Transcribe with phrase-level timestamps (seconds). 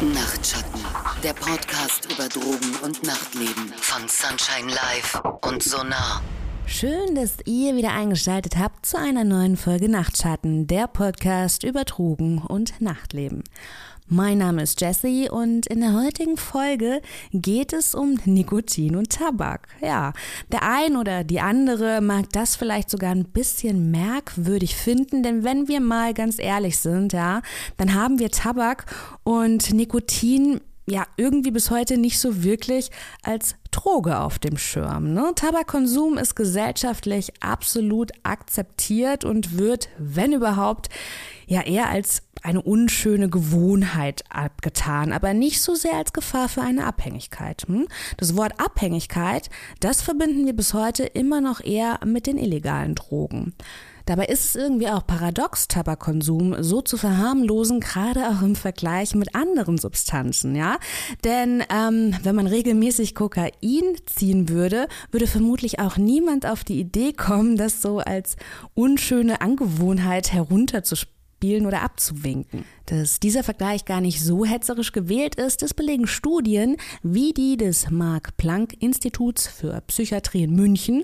[0.00, 0.80] Nachtschatten,
[1.24, 6.22] der Podcast über Drogen und Nachtleben von Sunshine Live und Sonar.
[6.70, 12.38] Schön, dass ihr wieder eingeschaltet habt zu einer neuen Folge Nachtschatten, der Podcast über Drogen
[12.46, 13.42] und Nachtleben.
[14.06, 17.00] Mein Name ist Jessie und in der heutigen Folge
[17.32, 19.66] geht es um Nikotin und Tabak.
[19.80, 20.12] Ja,
[20.52, 25.68] der ein oder die andere mag das vielleicht sogar ein bisschen merkwürdig finden, denn wenn
[25.68, 27.40] wir mal ganz ehrlich sind, ja,
[27.78, 28.84] dann haben wir Tabak
[29.24, 30.60] und Nikotin
[30.90, 32.90] ja irgendwie bis heute nicht so wirklich
[33.22, 35.12] als Droge auf dem Schirm.
[35.12, 35.32] Ne?
[35.34, 40.88] Tabakkonsum ist gesellschaftlich absolut akzeptiert und wird, wenn überhaupt,
[41.46, 46.86] ja eher als eine unschöne Gewohnheit abgetan, aber nicht so sehr als Gefahr für eine
[46.86, 47.64] Abhängigkeit.
[47.66, 47.88] Hm?
[48.16, 53.54] Das Wort Abhängigkeit, das verbinden wir bis heute immer noch eher mit den illegalen Drogen.
[54.08, 59.34] Dabei ist es irgendwie auch paradox, Tabakkonsum so zu verharmlosen, gerade auch im Vergleich mit
[59.34, 60.78] anderen Substanzen, ja?
[61.24, 63.52] Denn ähm, wenn man regelmäßig Kokain
[64.06, 68.36] ziehen würde, würde vermutlich auch niemand auf die Idee kommen, das so als
[68.72, 72.64] unschöne Angewohnheit herunterzuspielen oder abzuwinken.
[72.88, 77.90] Dass dieser Vergleich gar nicht so hetzerisch gewählt ist, das belegen Studien wie die des
[77.90, 81.02] Mark-Planck-Instituts für Psychiatrie in München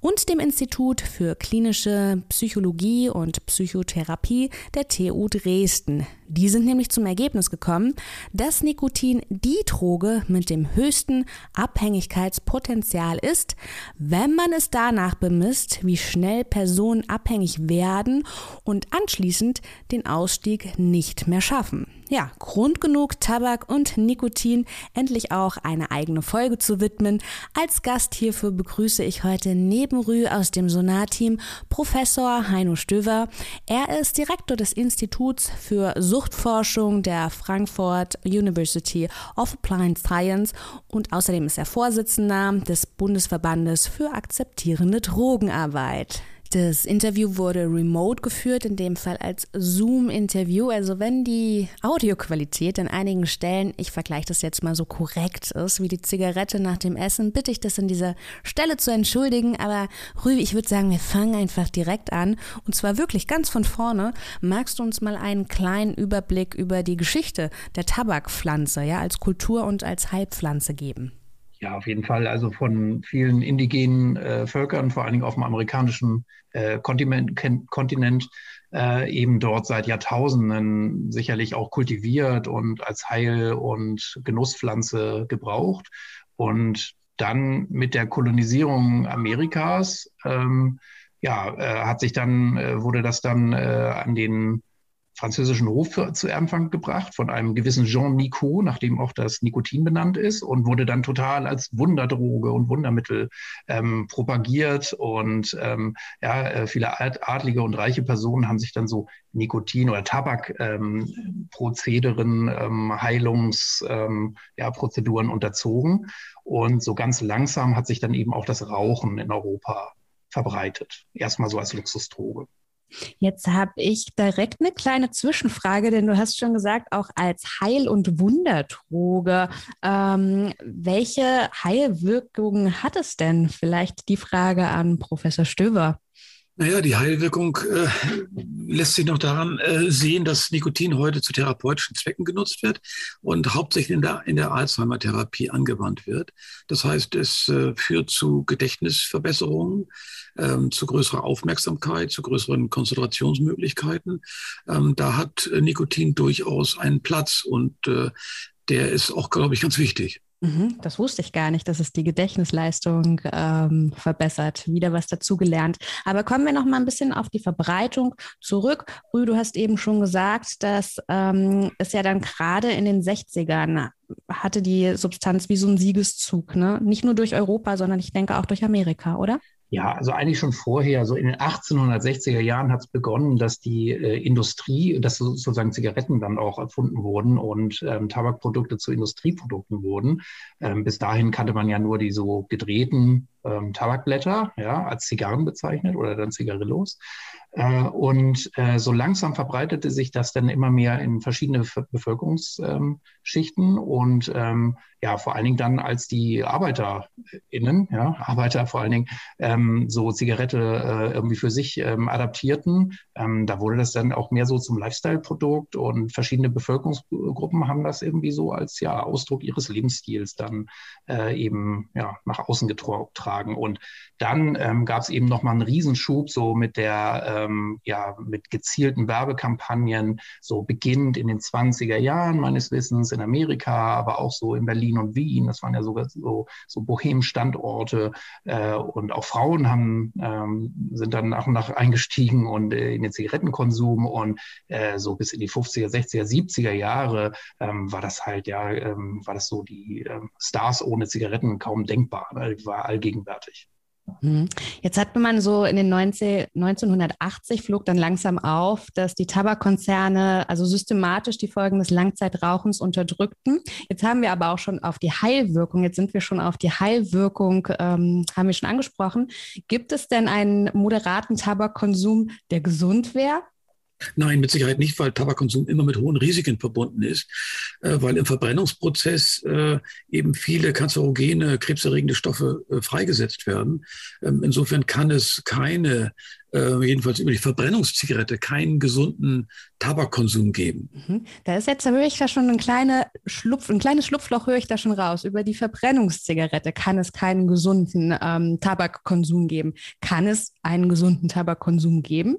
[0.00, 6.06] und dem Institut für klinische Psychologie und Psychotherapie der TU Dresden.
[6.28, 7.94] Die sind nämlich zum Ergebnis gekommen,
[8.32, 13.56] dass Nikotin die Droge mit dem höchsten Abhängigkeitspotenzial ist,
[13.98, 18.24] wenn man es danach bemisst, wie schnell Personen abhängig werden
[18.64, 19.60] und anschließend
[19.92, 26.22] den Ausstieg nicht mehr schaffen ja, Grund genug, Tabak und Nikotin endlich auch eine eigene
[26.22, 27.20] Folge zu widmen.
[27.54, 33.28] Als Gast hierfür begrüße ich heute neben Rü aus dem Sonar-Team Professor Heino Stöver.
[33.66, 40.52] Er ist Direktor des Instituts für Suchtforschung der Frankfurt University of Applied Science
[40.88, 46.22] und außerdem ist er Vorsitzender des Bundesverbandes für akzeptierende Drogenarbeit.
[46.50, 50.70] Das Interview wurde remote geführt, in dem Fall als Zoom-Interview.
[50.70, 55.80] Also wenn die Audioqualität an einigen Stellen, ich vergleiche das jetzt mal so korrekt ist,
[55.80, 58.14] wie die Zigarette nach dem Essen, bitte ich das an dieser
[58.44, 59.56] Stelle zu entschuldigen.
[59.56, 59.88] Aber
[60.24, 62.36] Rübi, ich würde sagen, wir fangen einfach direkt an.
[62.64, 64.14] Und zwar wirklich ganz von vorne.
[64.40, 69.64] Magst du uns mal einen kleinen Überblick über die Geschichte der Tabakpflanze, ja, als Kultur
[69.64, 71.12] und als Heilpflanze geben?
[71.58, 72.26] Ja, auf jeden Fall.
[72.26, 77.34] Also von vielen indigenen äh, Völkern, vor allen Dingen auf dem amerikanischen äh, Kontinent,
[77.70, 78.28] Kontinent
[78.74, 85.88] äh, eben dort seit Jahrtausenden sicherlich auch kultiviert und als Heil- und Genusspflanze gebraucht.
[86.36, 90.78] Und dann mit der Kolonisierung Amerikas, ähm,
[91.22, 94.62] ja, äh, hat sich dann, äh, wurde das dann äh, an den
[95.16, 99.82] französischen Hof zu Empfang gebracht von einem gewissen Jean Nicot, nach dem auch das Nikotin
[99.82, 103.30] benannt ist und wurde dann total als Wunderdroge und Wundermittel
[103.66, 109.06] ähm, propagiert und ähm, ja, äh, viele adlige und reiche Personen haben sich dann so
[109.32, 116.06] Nikotin- oder Tabakprozederen, ähm, ähm, Heilungsprozeduren ja, Prozeduren unterzogen
[116.44, 119.92] und so ganz langsam hat sich dann eben auch das Rauchen in Europa
[120.30, 121.06] verbreitet.
[121.14, 122.46] Erstmal so als Luxusdroge.
[123.18, 127.88] Jetzt habe ich direkt eine kleine Zwischenfrage, denn du hast schon gesagt, auch als Heil-
[127.88, 129.48] und Wunderdroge.
[129.82, 133.48] Ähm, welche Heilwirkungen hat es denn?
[133.48, 135.98] Vielleicht die Frage an Professor Stöver.
[136.58, 137.86] Naja, die Heilwirkung äh,
[138.66, 142.80] lässt sich noch daran äh, sehen, dass Nikotin heute zu therapeutischen Zwecken genutzt wird
[143.20, 146.32] und hauptsächlich in der, in der Alzheimer-Therapie angewandt wird.
[146.66, 149.88] Das heißt, es äh, führt zu Gedächtnisverbesserungen,
[150.38, 154.22] ähm, zu größerer Aufmerksamkeit, zu größeren Konzentrationsmöglichkeiten.
[154.66, 158.08] Ähm, da hat Nikotin durchaus einen Platz und äh,
[158.70, 160.22] der ist auch, glaube ich, ganz wichtig.
[160.40, 164.66] Mhm, das wusste ich gar nicht, dass es die Gedächtnisleistung ähm, verbessert.
[164.66, 165.78] Wieder was dazugelernt.
[166.04, 168.84] Aber kommen wir noch mal ein bisschen auf die Verbreitung zurück.
[169.14, 173.90] Rü, du hast eben schon gesagt, dass ähm, es ja dann gerade in den 60ern
[174.30, 176.80] hatte die Substanz wie so ein Siegeszug, ne?
[176.82, 179.40] Nicht nur durch Europa, sondern ich denke auch durch Amerika, oder?
[179.68, 183.90] Ja, also eigentlich schon vorher, so in den 1860er Jahren hat es begonnen, dass die
[183.90, 190.22] äh, Industrie, dass sozusagen Zigaretten dann auch erfunden wurden und ähm, Tabakprodukte zu Industrieprodukten wurden.
[190.60, 195.44] Ähm, bis dahin kannte man ja nur die so gedrehten ähm, Tabakblätter, ja, als Zigarren
[195.44, 196.98] bezeichnet oder dann Zigarillos.
[197.52, 204.30] Äh, und äh, so langsam verbreitete sich das dann immer mehr in verschiedene Bevölkerungsschichten und
[204.34, 209.08] ähm, ja, vor allen Dingen dann, als die ArbeiterInnen, ja, Arbeiter vor allen Dingen,
[209.38, 214.30] ähm, so Zigarette äh, irgendwie für sich ähm, adaptierten, ähm, da wurde das dann auch
[214.30, 219.68] mehr so zum Lifestyle-Produkt und verschiedene Bevölkerungsgruppen haben das irgendwie so als ja, Ausdruck ihres
[219.68, 220.66] Lebensstils dann
[221.08, 223.10] äh, eben ja, nach außen getragen.
[223.44, 223.78] Und
[224.18, 229.08] dann ähm, gab es eben nochmal einen Riesenschub so mit der, ähm, ja, mit gezielten
[229.08, 234.64] Werbekampagnen, so beginnend in den 20er Jahren meines Wissens in Amerika, aber auch so in
[234.64, 235.46] Berlin und Wien.
[235.46, 238.12] Das waren ja sogar so, so Bohem-Standorte.
[238.44, 243.02] Äh, und auch Frauen haben, ähm, sind dann nach und nach eingestiegen und äh, in
[243.02, 244.06] den Zigarettenkonsum.
[244.06, 248.70] Und äh, so bis in die 50er, 60er, 70er Jahre ähm, war das halt, ja,
[248.70, 252.28] ähm, war das so die ähm, Stars ohne Zigaretten kaum denkbar.
[252.34, 252.56] Ne?
[252.64, 253.25] War allgegenwärtig.
[254.20, 254.48] Mhm.
[254.82, 260.48] Jetzt hat man so in den 19, 1980 flog dann langsam auf, dass die Tabakkonzerne
[260.48, 263.60] also systematisch die Folgen des Langzeitrauchens unterdrückten.
[263.88, 266.70] Jetzt haben wir aber auch schon auf die Heilwirkung, jetzt sind wir schon auf die
[266.70, 269.28] Heilwirkung, ähm, haben wir schon angesprochen.
[269.68, 273.42] Gibt es denn einen moderaten Tabakkonsum, der gesund wäre?
[274.14, 277.28] Nein, mit Sicherheit nicht, weil Tabakkonsum immer mit hohen Risiken verbunden ist,
[277.80, 279.78] äh, weil im Verbrennungsprozess äh,
[280.10, 283.84] eben viele kanzerogene, krebserregende Stoffe äh, freigesetzt werden.
[284.22, 286.12] Ähm, insofern kann es keine,
[286.52, 289.48] äh, jedenfalls über die Verbrennungszigarette, keinen gesunden
[289.78, 290.90] Tabakkonsum geben.
[290.92, 291.24] Mhm.
[291.44, 294.58] Da ist jetzt, da höre ich da schon ein, kleine Schlupf, ein kleines Schlupfloch höre
[294.58, 295.24] ich da schon raus.
[295.24, 299.74] Über die Verbrennungszigarette kann es keinen gesunden ähm, Tabakkonsum geben.
[300.00, 302.38] Kann es einen gesunden Tabakkonsum geben?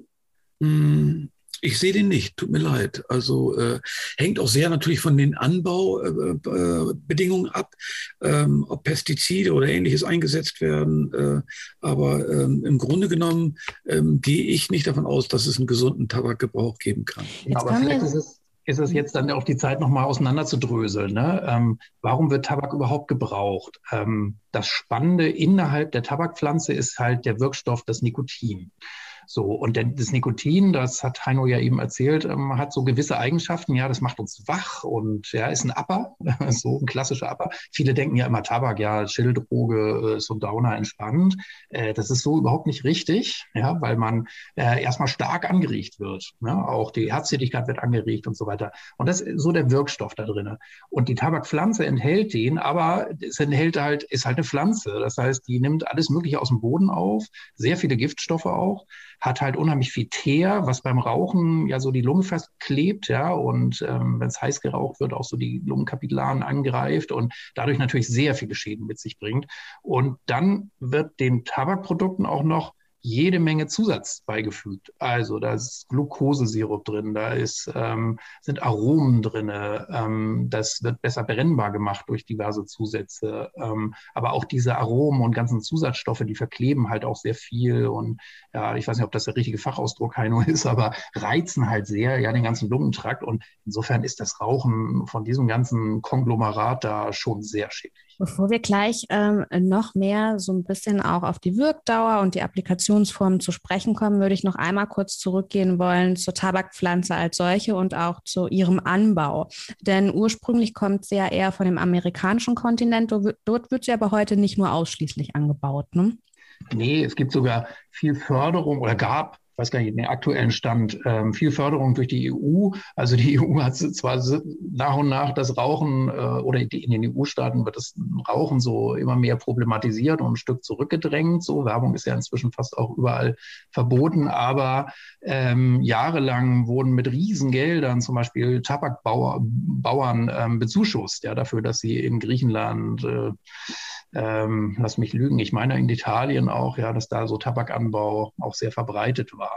[0.60, 1.28] Mmh.
[1.60, 3.04] Ich sehe den nicht, tut mir leid.
[3.08, 3.80] Also äh,
[4.16, 7.74] hängt auch sehr natürlich von den Anbaubedingungen äh, äh, ab,
[8.22, 11.12] ähm, ob Pestizide oder ähnliches eingesetzt werden.
[11.12, 11.42] Äh,
[11.80, 16.08] aber ähm, im Grunde genommen ähm, gehe ich nicht davon aus, dass es einen gesunden
[16.08, 17.24] Tabakgebrauch geben kann.
[17.46, 21.12] Ja, aber vielleicht ist es, ist es jetzt dann auch die Zeit, nochmal auseinanderzudröseln.
[21.12, 21.42] Ne?
[21.46, 23.80] Ähm, warum wird Tabak überhaupt gebraucht?
[23.90, 28.70] Ähm, das Spannende innerhalb der Tabakpflanze ist halt der Wirkstoff, das Nikotin.
[29.30, 33.18] So, und denn das Nikotin, das hat Heino ja eben erzählt, ähm, hat so gewisse
[33.18, 33.74] Eigenschaften.
[33.74, 36.16] Ja, das macht uns wach und ja, ist ein Upper,
[36.48, 37.50] so ein klassischer Upper.
[37.70, 41.36] Viele denken ja immer Tabak, ja, Schilddroge, äh, so Downer entspannt.
[41.68, 46.32] Äh, das ist so überhaupt nicht richtig, ja, weil man äh, erstmal stark angeregt wird.
[46.40, 48.72] Ja, auch die Herztätigkeit wird angeregt und so weiter.
[48.96, 50.56] Und das ist so der Wirkstoff da drin.
[50.88, 54.98] Und die Tabakpflanze enthält den, aber es enthält halt, ist halt eine Pflanze.
[55.00, 57.26] Das heißt, die nimmt alles Mögliche aus dem Boden auf,
[57.56, 58.86] sehr viele Giftstoffe auch
[59.20, 63.84] hat halt unheimlich viel Teer, was beim Rauchen ja so die Lunge festklebt, ja, und
[63.86, 68.34] ähm, wenn es heiß geraucht wird, auch so die Lungenkapillaren angreift und dadurch natürlich sehr
[68.34, 69.46] viele Schäden mit sich bringt.
[69.82, 72.74] Und dann wird den Tabakprodukten auch noch
[73.08, 74.92] jede Menge Zusatz beigefügt.
[74.98, 81.24] Also da ist Glukosesirup drin, da ist, ähm, sind Aromen drin, ähm, das wird besser
[81.24, 83.50] brennbar gemacht durch diverse Zusätze.
[83.56, 88.20] Ähm, aber auch diese Aromen und ganzen Zusatzstoffe, die verkleben halt auch sehr viel und
[88.52, 92.20] ja, ich weiß nicht, ob das der richtige Fachausdruck, Heino, ist, aber reizen halt sehr
[92.20, 97.42] ja den ganzen Lungentrakt und insofern ist das Rauchen von diesem ganzen Konglomerat da schon
[97.42, 98.07] sehr schädlich.
[98.18, 102.42] Bevor wir gleich ähm, noch mehr so ein bisschen auch auf die Wirkdauer und die
[102.42, 107.76] Applikationsformen zu sprechen kommen, würde ich noch einmal kurz zurückgehen wollen zur Tabakpflanze als solche
[107.76, 109.48] und auch zu ihrem Anbau.
[109.82, 113.12] Denn ursprünglich kommt sie ja eher von dem amerikanischen Kontinent.
[113.44, 115.86] Dort wird sie aber heute nicht nur ausschließlich angebaut.
[115.94, 116.18] Ne?
[116.74, 121.34] Nee, es gibt sogar viel Förderung oder gab weiß gar nicht, den aktuellen Stand, ähm,
[121.34, 122.70] viel Förderung durch die EU.
[122.94, 124.22] Also die EU hat zwar
[124.72, 127.94] nach und nach das Rauchen äh, oder die, in den EU-Staaten wird das
[128.28, 131.42] Rauchen so immer mehr problematisiert und ein Stück zurückgedrängt.
[131.42, 133.36] So Werbung ist ja inzwischen fast auch überall
[133.70, 141.78] verboten, aber ähm, jahrelang wurden mit Riesengeldern zum Beispiel Tabakbauern ähm, bezuschusst, ja, dafür, dass
[141.78, 143.32] sie in Griechenland äh,
[144.14, 148.54] ähm, lass mich lügen, ich meine in Italien auch, ja, dass da so Tabakanbau auch
[148.54, 149.47] sehr verbreitet war.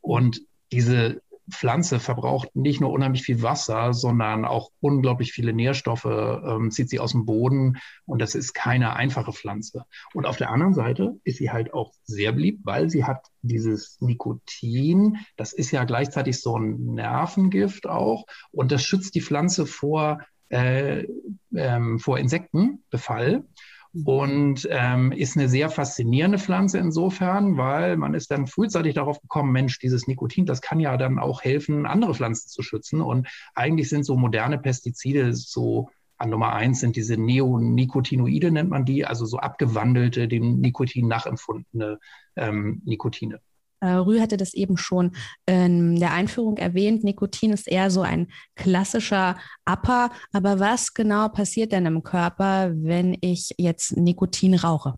[0.00, 0.40] Und
[0.72, 6.90] diese Pflanze verbraucht nicht nur unheimlich viel Wasser, sondern auch unglaublich viele Nährstoffe, ähm, zieht
[6.90, 9.84] sie aus dem Boden und das ist keine einfache Pflanze.
[10.14, 13.98] Und auf der anderen Seite ist sie halt auch sehr beliebt, weil sie hat dieses
[14.00, 20.20] Nikotin, das ist ja gleichzeitig so ein Nervengift auch und das schützt die Pflanze vor,
[20.50, 21.06] äh,
[21.54, 23.44] ähm, vor Insektenbefall.
[24.04, 29.52] Und ähm, ist eine sehr faszinierende Pflanze insofern, weil man ist dann frühzeitig darauf gekommen,
[29.52, 33.00] Mensch, dieses Nikotin, das kann ja dann auch helfen, andere Pflanzen zu schützen.
[33.00, 38.84] Und eigentlich sind so moderne Pestizide so an Nummer eins sind diese Neonicotinoide, nennt man
[38.84, 42.00] die, also so abgewandelte, dem Nikotin nachempfundene
[42.36, 43.40] ähm, Nikotine.
[43.80, 45.12] Äh, Rü hatte das eben schon
[45.46, 47.04] in der Einführung erwähnt.
[47.04, 50.10] Nikotin ist eher so ein klassischer Upper.
[50.32, 54.94] Aber was genau passiert denn im Körper, wenn ich jetzt Nikotin rauche?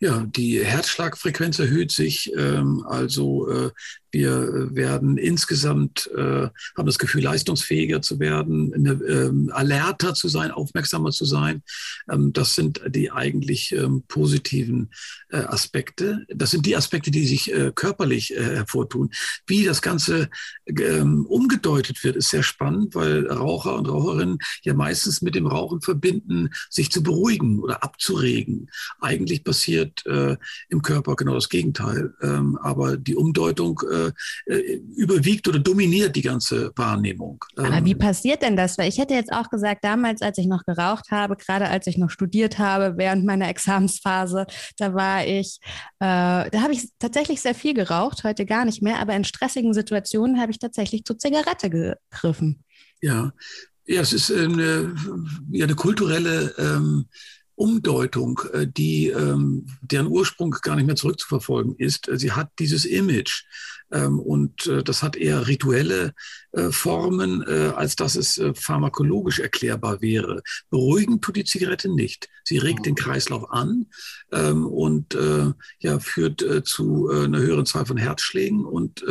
[0.00, 2.32] Ja, die Herzschlagfrequenz erhöht sich.
[2.36, 3.70] Ähm, also äh,
[4.14, 10.52] wir werden insgesamt, äh, haben das Gefühl, leistungsfähiger zu werden, eine, ähm, alerter zu sein,
[10.52, 11.62] aufmerksamer zu sein.
[12.08, 14.90] Ähm, das sind die eigentlich ähm, positiven
[15.30, 16.24] äh, Aspekte.
[16.28, 19.10] Das sind die Aspekte, die sich äh, körperlich äh, hervortun.
[19.46, 20.30] Wie das Ganze
[20.66, 25.82] ähm, umgedeutet wird, ist sehr spannend, weil Raucher und Raucherinnen ja meistens mit dem Rauchen
[25.82, 28.70] verbinden, sich zu beruhigen oder abzuregen.
[29.00, 30.36] Eigentlich passiert äh,
[30.68, 32.14] im Körper genau das Gegenteil.
[32.22, 34.03] Ähm, aber die Umdeutung äh,
[34.46, 37.44] äh, überwiegt oder dominiert die ganze Wahrnehmung.
[37.56, 38.78] Aber wie ähm, passiert denn das?
[38.78, 41.98] Weil ich hätte jetzt auch gesagt, damals, als ich noch geraucht habe, gerade als ich
[41.98, 44.46] noch studiert habe, während meiner Examensphase,
[44.78, 45.58] da war ich,
[46.00, 49.74] äh, da habe ich tatsächlich sehr viel geraucht, heute gar nicht mehr, aber in stressigen
[49.74, 52.64] Situationen habe ich tatsächlich zur Zigarette gegriffen.
[53.00, 53.32] Ja,
[53.86, 54.94] ja, es ist eine,
[55.50, 57.06] ja, eine kulturelle ähm,
[57.56, 62.10] Umdeutung, äh, die, ähm, deren Ursprung gar nicht mehr zurückzuverfolgen ist.
[62.12, 63.44] Sie hat dieses Image
[63.92, 66.14] ähm, und äh, das hat eher rituelle
[66.52, 70.42] äh, Formen, als dass es pharmakologisch erklärbar wäre.
[70.70, 72.28] Beruhigen tut die Zigarette nicht.
[72.44, 73.86] Sie regt den Kreislauf an
[74.32, 75.16] ähm, und
[75.80, 79.04] ja, führt zu einer höheren Zahl von Herzschlägen und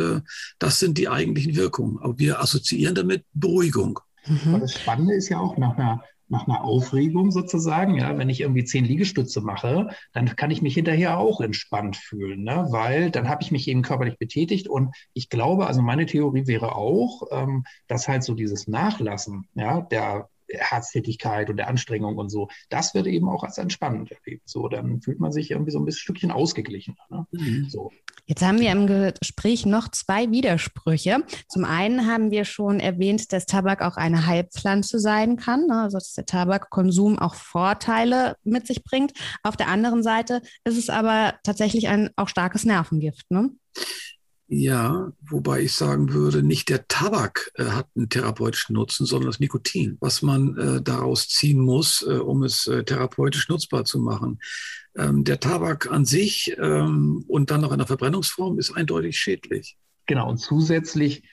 [0.58, 1.98] das sind die eigentlichen Wirkungen.
[2.00, 4.00] Aber wir assoziieren damit Beruhigung.
[4.26, 4.60] Mhm.
[4.60, 8.64] Das Spannende ist ja auch nach einer nach einer Aufregung sozusagen, ja, wenn ich irgendwie
[8.64, 12.66] zehn Liegestütze mache, dann kann ich mich hinterher auch entspannt fühlen, ne?
[12.70, 16.74] weil dann habe ich mich eben körperlich betätigt und ich glaube, also meine Theorie wäre
[16.74, 22.48] auch, ähm, dass halt so dieses Nachlassen, ja, der Herztätigkeit und der Anstrengung und so,
[22.68, 24.48] das wird eben auch als entspannend erlebt.
[24.48, 26.96] So, dann fühlt man sich irgendwie so ein bisschen Stückchen ausgeglichen.
[27.10, 27.26] Ne?
[27.32, 27.68] Mhm.
[27.68, 27.90] So.
[28.26, 31.24] Jetzt haben wir im Gespräch noch zwei Widersprüche.
[31.48, 35.82] Zum einen haben wir schon erwähnt, dass Tabak auch eine Heilpflanze sein kann, ne?
[35.82, 39.12] also dass der Tabakkonsum auch Vorteile mit sich bringt.
[39.42, 43.30] Auf der anderen Seite ist es aber tatsächlich ein auch starkes Nervengift.
[43.30, 43.50] Ne?
[44.56, 49.40] Ja, wobei ich sagen würde, nicht der Tabak äh, hat einen therapeutischen Nutzen, sondern das
[49.40, 54.38] Nikotin, was man äh, daraus ziehen muss, äh, um es äh, therapeutisch nutzbar zu machen.
[54.96, 59.76] Ähm, der Tabak an sich ähm, und dann noch in der Verbrennungsform ist eindeutig schädlich.
[60.06, 61.24] Genau, und zusätzlich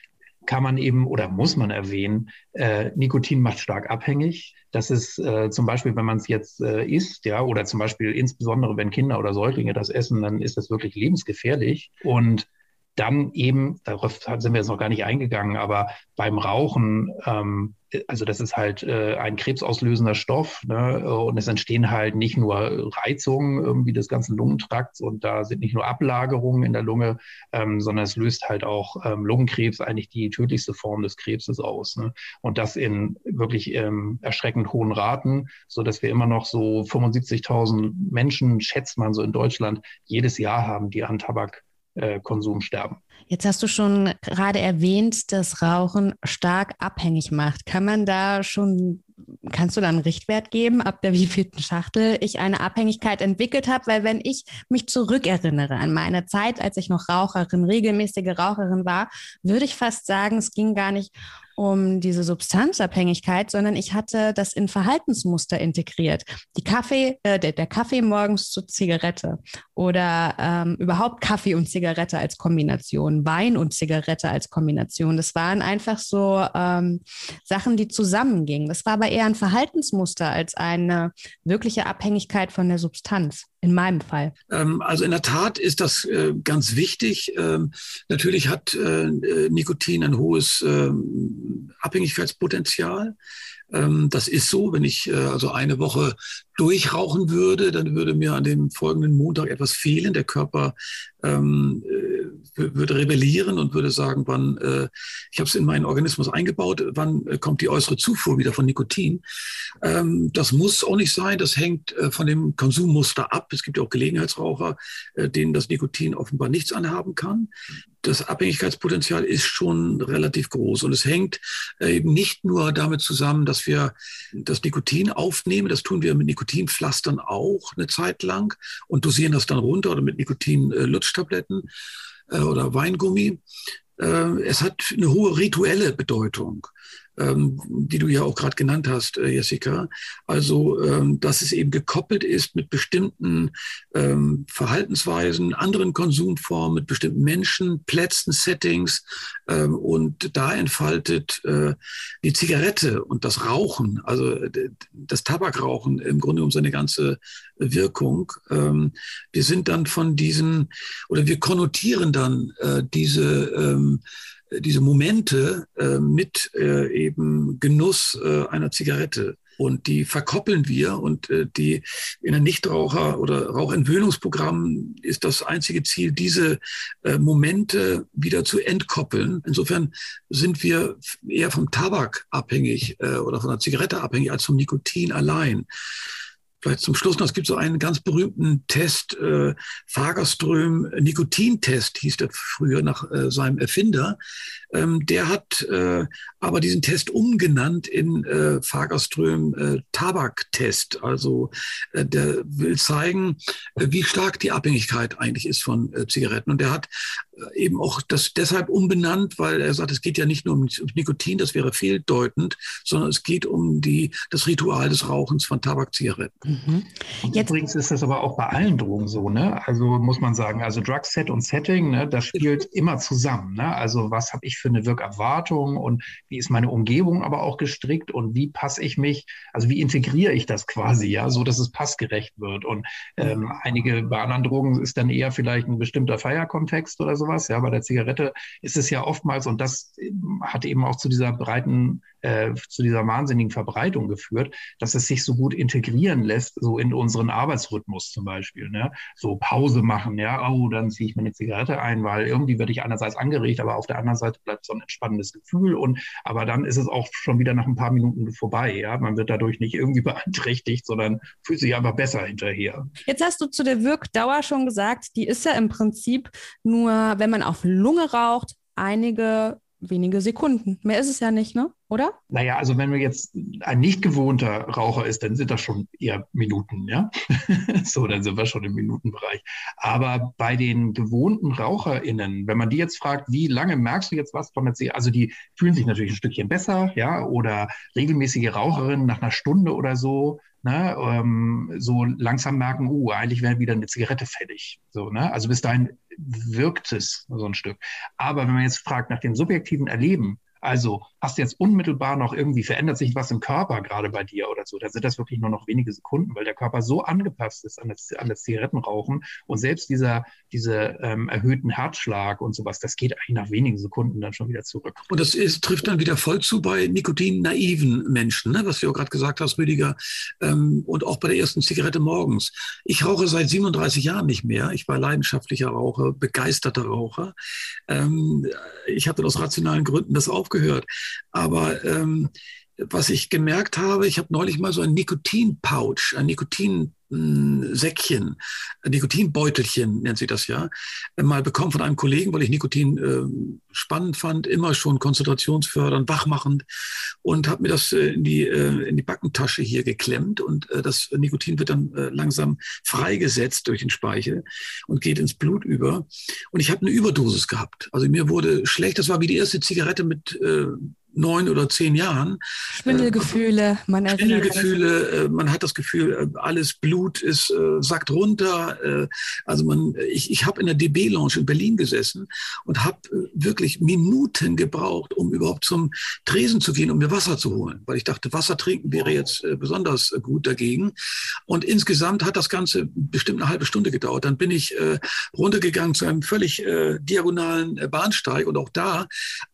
[0.46, 4.56] kann man eben oder muss man erwähnen, äh, Nikotin macht stark abhängig.
[4.72, 8.10] Das ist äh, zum Beispiel, wenn man es jetzt äh, isst, ja, oder zum Beispiel
[8.10, 11.92] insbesondere, wenn Kinder oder Säuglinge das essen, dann ist das wirklich lebensgefährlich.
[12.02, 12.48] Und
[12.96, 17.74] dann eben, darauf sind wir jetzt noch gar nicht eingegangen, aber beim Rauchen, ähm,
[18.06, 21.04] also das ist halt äh, ein krebsauslösender Stoff ne?
[21.14, 25.74] und es entstehen halt nicht nur Reizungen irgendwie des ganzen Lungentrakts und da sind nicht
[25.74, 27.18] nur Ablagerungen in der Lunge,
[27.52, 31.96] ähm, sondern es löst halt auch ähm, Lungenkrebs, eigentlich die tödlichste Form des Krebses aus.
[31.96, 32.12] Ne?
[32.40, 37.92] Und das in wirklich ähm, erschreckend hohen Raten, so dass wir immer noch so 75.000
[38.10, 41.62] Menschen, schätzt man so in Deutschland, jedes Jahr haben, die an Tabak
[42.22, 42.96] Konsum sterben.
[43.26, 47.66] Jetzt hast du schon gerade erwähnt, dass Rauchen stark abhängig macht.
[47.66, 49.02] Kann man da schon,
[49.50, 53.86] kannst du da einen Richtwert geben, ab der wievielten Schachtel ich eine Abhängigkeit entwickelt habe?
[53.86, 59.10] Weil wenn ich mich zurückerinnere an meine Zeit, als ich noch Raucherin, regelmäßige Raucherin war,
[59.42, 61.14] würde ich fast sagen, es ging gar nicht
[61.62, 66.24] um diese Substanzabhängigkeit, sondern ich hatte das in Verhaltensmuster integriert.
[66.56, 69.38] Die Kaffee, äh, der, der, Kaffee morgens zur Zigarette
[69.74, 75.16] oder ähm, überhaupt Kaffee und Zigarette als Kombination, Wein und Zigarette als Kombination.
[75.16, 77.02] Das waren einfach so ähm,
[77.44, 78.66] Sachen, die zusammengingen.
[78.66, 81.12] Das war aber eher ein Verhaltensmuster als eine
[81.44, 84.34] wirkliche Abhängigkeit von der Substanz in meinem Fall.
[84.50, 87.32] Ähm, also in der Tat ist das äh, ganz wichtig.
[87.38, 87.72] Ähm,
[88.08, 89.06] natürlich hat äh,
[89.50, 93.16] Nikotin ein hohes ähm, Abhängigkeitspotenzial.
[93.74, 96.14] Das ist so, wenn ich äh, also eine Woche
[96.58, 100.12] durchrauchen würde, dann würde mir an dem folgenden Montag etwas fehlen.
[100.12, 100.74] Der Körper
[101.22, 101.38] äh,
[102.54, 104.88] würde rebellieren und würde sagen, wann, äh,
[105.30, 108.66] ich habe es in meinen Organismus eingebaut, wann äh, kommt die äußere Zufuhr wieder von
[108.66, 109.22] Nikotin.
[109.82, 113.52] Ähm, das muss auch nicht sein, das hängt äh, von dem Konsummuster ab.
[113.52, 114.76] Es gibt ja auch Gelegenheitsraucher,
[115.14, 117.48] äh, denen das Nikotin offenbar nichts anhaben kann
[118.02, 120.82] das Abhängigkeitspotenzial ist schon relativ groß.
[120.82, 121.40] Und es hängt
[121.78, 123.94] äh, eben nicht nur damit zusammen, dass wir
[124.32, 128.54] das Nikotin aufnehmen, das tun wir mit Nikotinpflastern auch eine Zeit lang
[128.88, 131.68] und dosieren das dann runter oder mit Nikotin-Lutschtabletten äh,
[132.40, 133.38] oder Weingummi.
[133.98, 136.66] Äh, es hat eine hohe rituelle Bedeutung.
[137.18, 139.88] Ähm, die du ja auch gerade genannt hast, äh, Jessica.
[140.26, 143.50] Also, ähm, dass es eben gekoppelt ist mit bestimmten
[143.94, 149.04] ähm, Verhaltensweisen, anderen Konsumformen, mit bestimmten Menschen, Plätzen, Settings.
[149.46, 151.74] Und da entfaltet äh,
[152.24, 154.38] die Zigarette und das Rauchen, also
[154.92, 157.18] das Tabakrauchen im Grunde um seine ganze
[157.56, 158.32] Wirkung.
[158.48, 160.68] Wir sind dann von diesen,
[161.08, 163.52] oder wir konnotieren dann äh, diese
[164.60, 169.36] diese Momente äh, mit äh, eben Genuss äh, einer Zigarette.
[169.58, 171.82] Und die verkoppeln wir und äh, die
[172.20, 176.58] in einem Nichtraucher- oder Rauchentwöhnungsprogramm ist das einzige Ziel, diese
[177.02, 179.42] äh, Momente wieder zu entkoppeln.
[179.46, 179.92] Insofern
[180.30, 180.96] sind wir
[181.28, 185.66] eher vom Tabak abhängig äh, oder von der Zigarette abhängig als vom Nikotin allein.
[186.62, 189.54] Vielleicht zum Schluss noch, es gibt so einen ganz berühmten Test, äh,
[189.88, 194.16] Fagerström Nikotintest hieß der früher nach äh, seinem Erfinder.
[194.72, 196.06] Ähm, der hat äh,
[196.38, 201.02] aber diesen Test umgenannt in äh, Fagerström äh, Tabaktest.
[201.02, 201.50] Also
[201.92, 203.36] äh, der will zeigen,
[203.74, 206.52] äh, wie stark die Abhängigkeit eigentlich ist von äh, Zigaretten.
[206.52, 206.88] Und der hat
[207.31, 210.68] äh, eben auch das deshalb umbenannt, weil er sagt, es geht ja nicht nur um
[210.94, 216.60] Nikotin, das wäre fehldeutend, sondern es geht um die, das Ritual des Rauchens von Tabakzigaretten.
[216.66, 216.82] Mhm.
[217.32, 219.66] Jetzt übrigens ist das aber auch bei allen Drogen so, ne?
[219.66, 223.54] Also muss man sagen, also Drugset und Setting, ne, das spielt immer zusammen.
[223.54, 223.74] Ne?
[223.74, 228.10] Also was habe ich für eine Wirkerwartung und wie ist meine Umgebung aber auch gestrickt
[228.10, 231.70] und wie passe ich mich, also wie integriere ich das quasi, ja, so dass es
[231.70, 232.64] passgerecht wird.
[232.64, 232.86] Und
[233.16, 237.48] ähm, einige bei anderen Drogen ist dann eher vielleicht ein bestimmter Feierkontext oder sowas.
[237.48, 239.94] Ja, bei der Zigarette ist es ja oftmals, und das
[240.42, 245.24] hat eben auch zu dieser breiten äh, zu dieser wahnsinnigen Verbreitung geführt, dass es sich
[245.24, 248.70] so gut integrieren lässt, so in unseren Arbeitsrhythmus zum Beispiel.
[248.70, 248.92] Ne?
[249.16, 252.72] So Pause machen, ja, oh, dann ziehe ich mir eine Zigarette ein, weil irgendwie werde
[252.72, 255.74] ich einerseits angeregt, aber auf der anderen Seite bleibt so ein entspannendes Gefühl.
[255.74, 258.76] Und aber dann ist es auch schon wieder nach ein paar Minuten vorbei.
[258.76, 262.86] Ja, man wird dadurch nicht irgendwie beeinträchtigt, sondern fühlt sich einfach besser hinterher.
[263.06, 266.30] Jetzt hast du zu der Wirkdauer schon gesagt, die ist ja im Prinzip
[266.62, 270.78] nur, wenn man auf Lunge raucht, einige wenige Sekunden.
[270.82, 271.72] Mehr ist es ja nicht, ne?
[271.88, 272.12] Oder?
[272.28, 276.26] Naja, also wenn man jetzt ein nicht gewohnter Raucher ist, dann sind das schon eher
[276.32, 277.10] Minuten, ja.
[277.84, 279.42] so, dann sind wir schon im Minutenbereich.
[279.76, 284.32] Aber bei den gewohnten RaucherInnen, wenn man die jetzt fragt, wie lange merkst du jetzt
[284.32, 284.96] was von der Zigarette?
[284.96, 289.74] Also die fühlen sich natürlich ein Stückchen besser, ja, oder regelmäßige Raucherinnen nach einer Stunde
[289.74, 294.80] oder so, ne, ähm, so langsam merken, uh, eigentlich wäre wieder eine Zigarette fällig.
[294.90, 295.32] So, ne?
[295.32, 297.78] Also bis dahin wirkt es so ein Stück.
[298.16, 302.34] Aber wenn man jetzt fragt nach dem subjektiven Erleben, also hast du jetzt unmittelbar noch
[302.34, 305.40] irgendwie verändert sich was im Körper gerade bei dir oder so, da sind das wirklich
[305.40, 309.24] nur noch wenige Sekunden, weil der Körper so angepasst ist an das, an das Zigarettenrauchen
[309.46, 314.20] und selbst dieser diese ähm, erhöhten Herzschlag und sowas, das geht eigentlich nach wenigen Sekunden
[314.20, 314.94] dann schon wieder zurück.
[315.08, 318.62] Und das ist, trifft dann wieder voll zu bei Nikotin-naiven Menschen, ne?
[318.64, 319.96] was du auch gerade gesagt hast, Rüdiger,
[320.40, 322.52] ähm, und auch bei der ersten Zigarette morgens.
[322.84, 324.70] Ich rauche seit 37 Jahren nicht mehr.
[324.72, 327.34] Ich war leidenschaftlicher Raucher, begeisterter Raucher.
[327.88, 328.46] Ähm,
[328.86, 330.84] ich hatte aus rationalen Gründen das aufgehört.
[331.30, 332.30] Aber ähm,
[332.76, 338.36] was ich gemerkt habe, ich habe neulich mal so ein Nikotin-Pouch, ein Nikotin Säckchen,
[338.86, 340.70] Nikotinbeutelchen nennt sich das ja,
[341.20, 346.64] mal bekommen von einem Kollegen, weil ich Nikotin äh, spannend fand, immer schon konzentrationsfördernd, wachmachend
[347.20, 350.80] und habe mir das äh, in, die, äh, in die Backentasche hier geklemmt und äh,
[350.80, 354.42] das Nikotin wird dann äh, langsam freigesetzt durch den Speichel
[354.86, 356.06] und geht ins Blut über.
[356.50, 357.90] Und ich habe eine Überdosis gehabt.
[357.92, 360.66] Also mir wurde schlecht, das war wie die erste Zigarette mit äh,
[361.14, 362.38] neun oder zehn Jahren.
[362.72, 368.78] Schwindelgefühle, man Schwindelgefühle, äh, man hat das Gefühl, äh, alles Blut ist äh, sackt runter.
[369.44, 372.26] also man, ich, ich habe in der DB Lounge in Berlin gesessen
[372.64, 372.98] und habe
[373.34, 375.90] wirklich Minuten gebraucht, um überhaupt zum
[376.24, 379.44] Tresen zu gehen, um mir Wasser zu holen, weil ich dachte, Wasser trinken wäre jetzt
[379.58, 380.92] besonders gut dagegen.
[381.46, 384.24] Und insgesamt hat das Ganze bestimmt eine halbe Stunde gedauert.
[384.24, 384.74] Dann bin ich
[385.36, 386.62] runtergegangen zu einem völlig
[387.00, 389.06] diagonalen Bahnsteig und auch da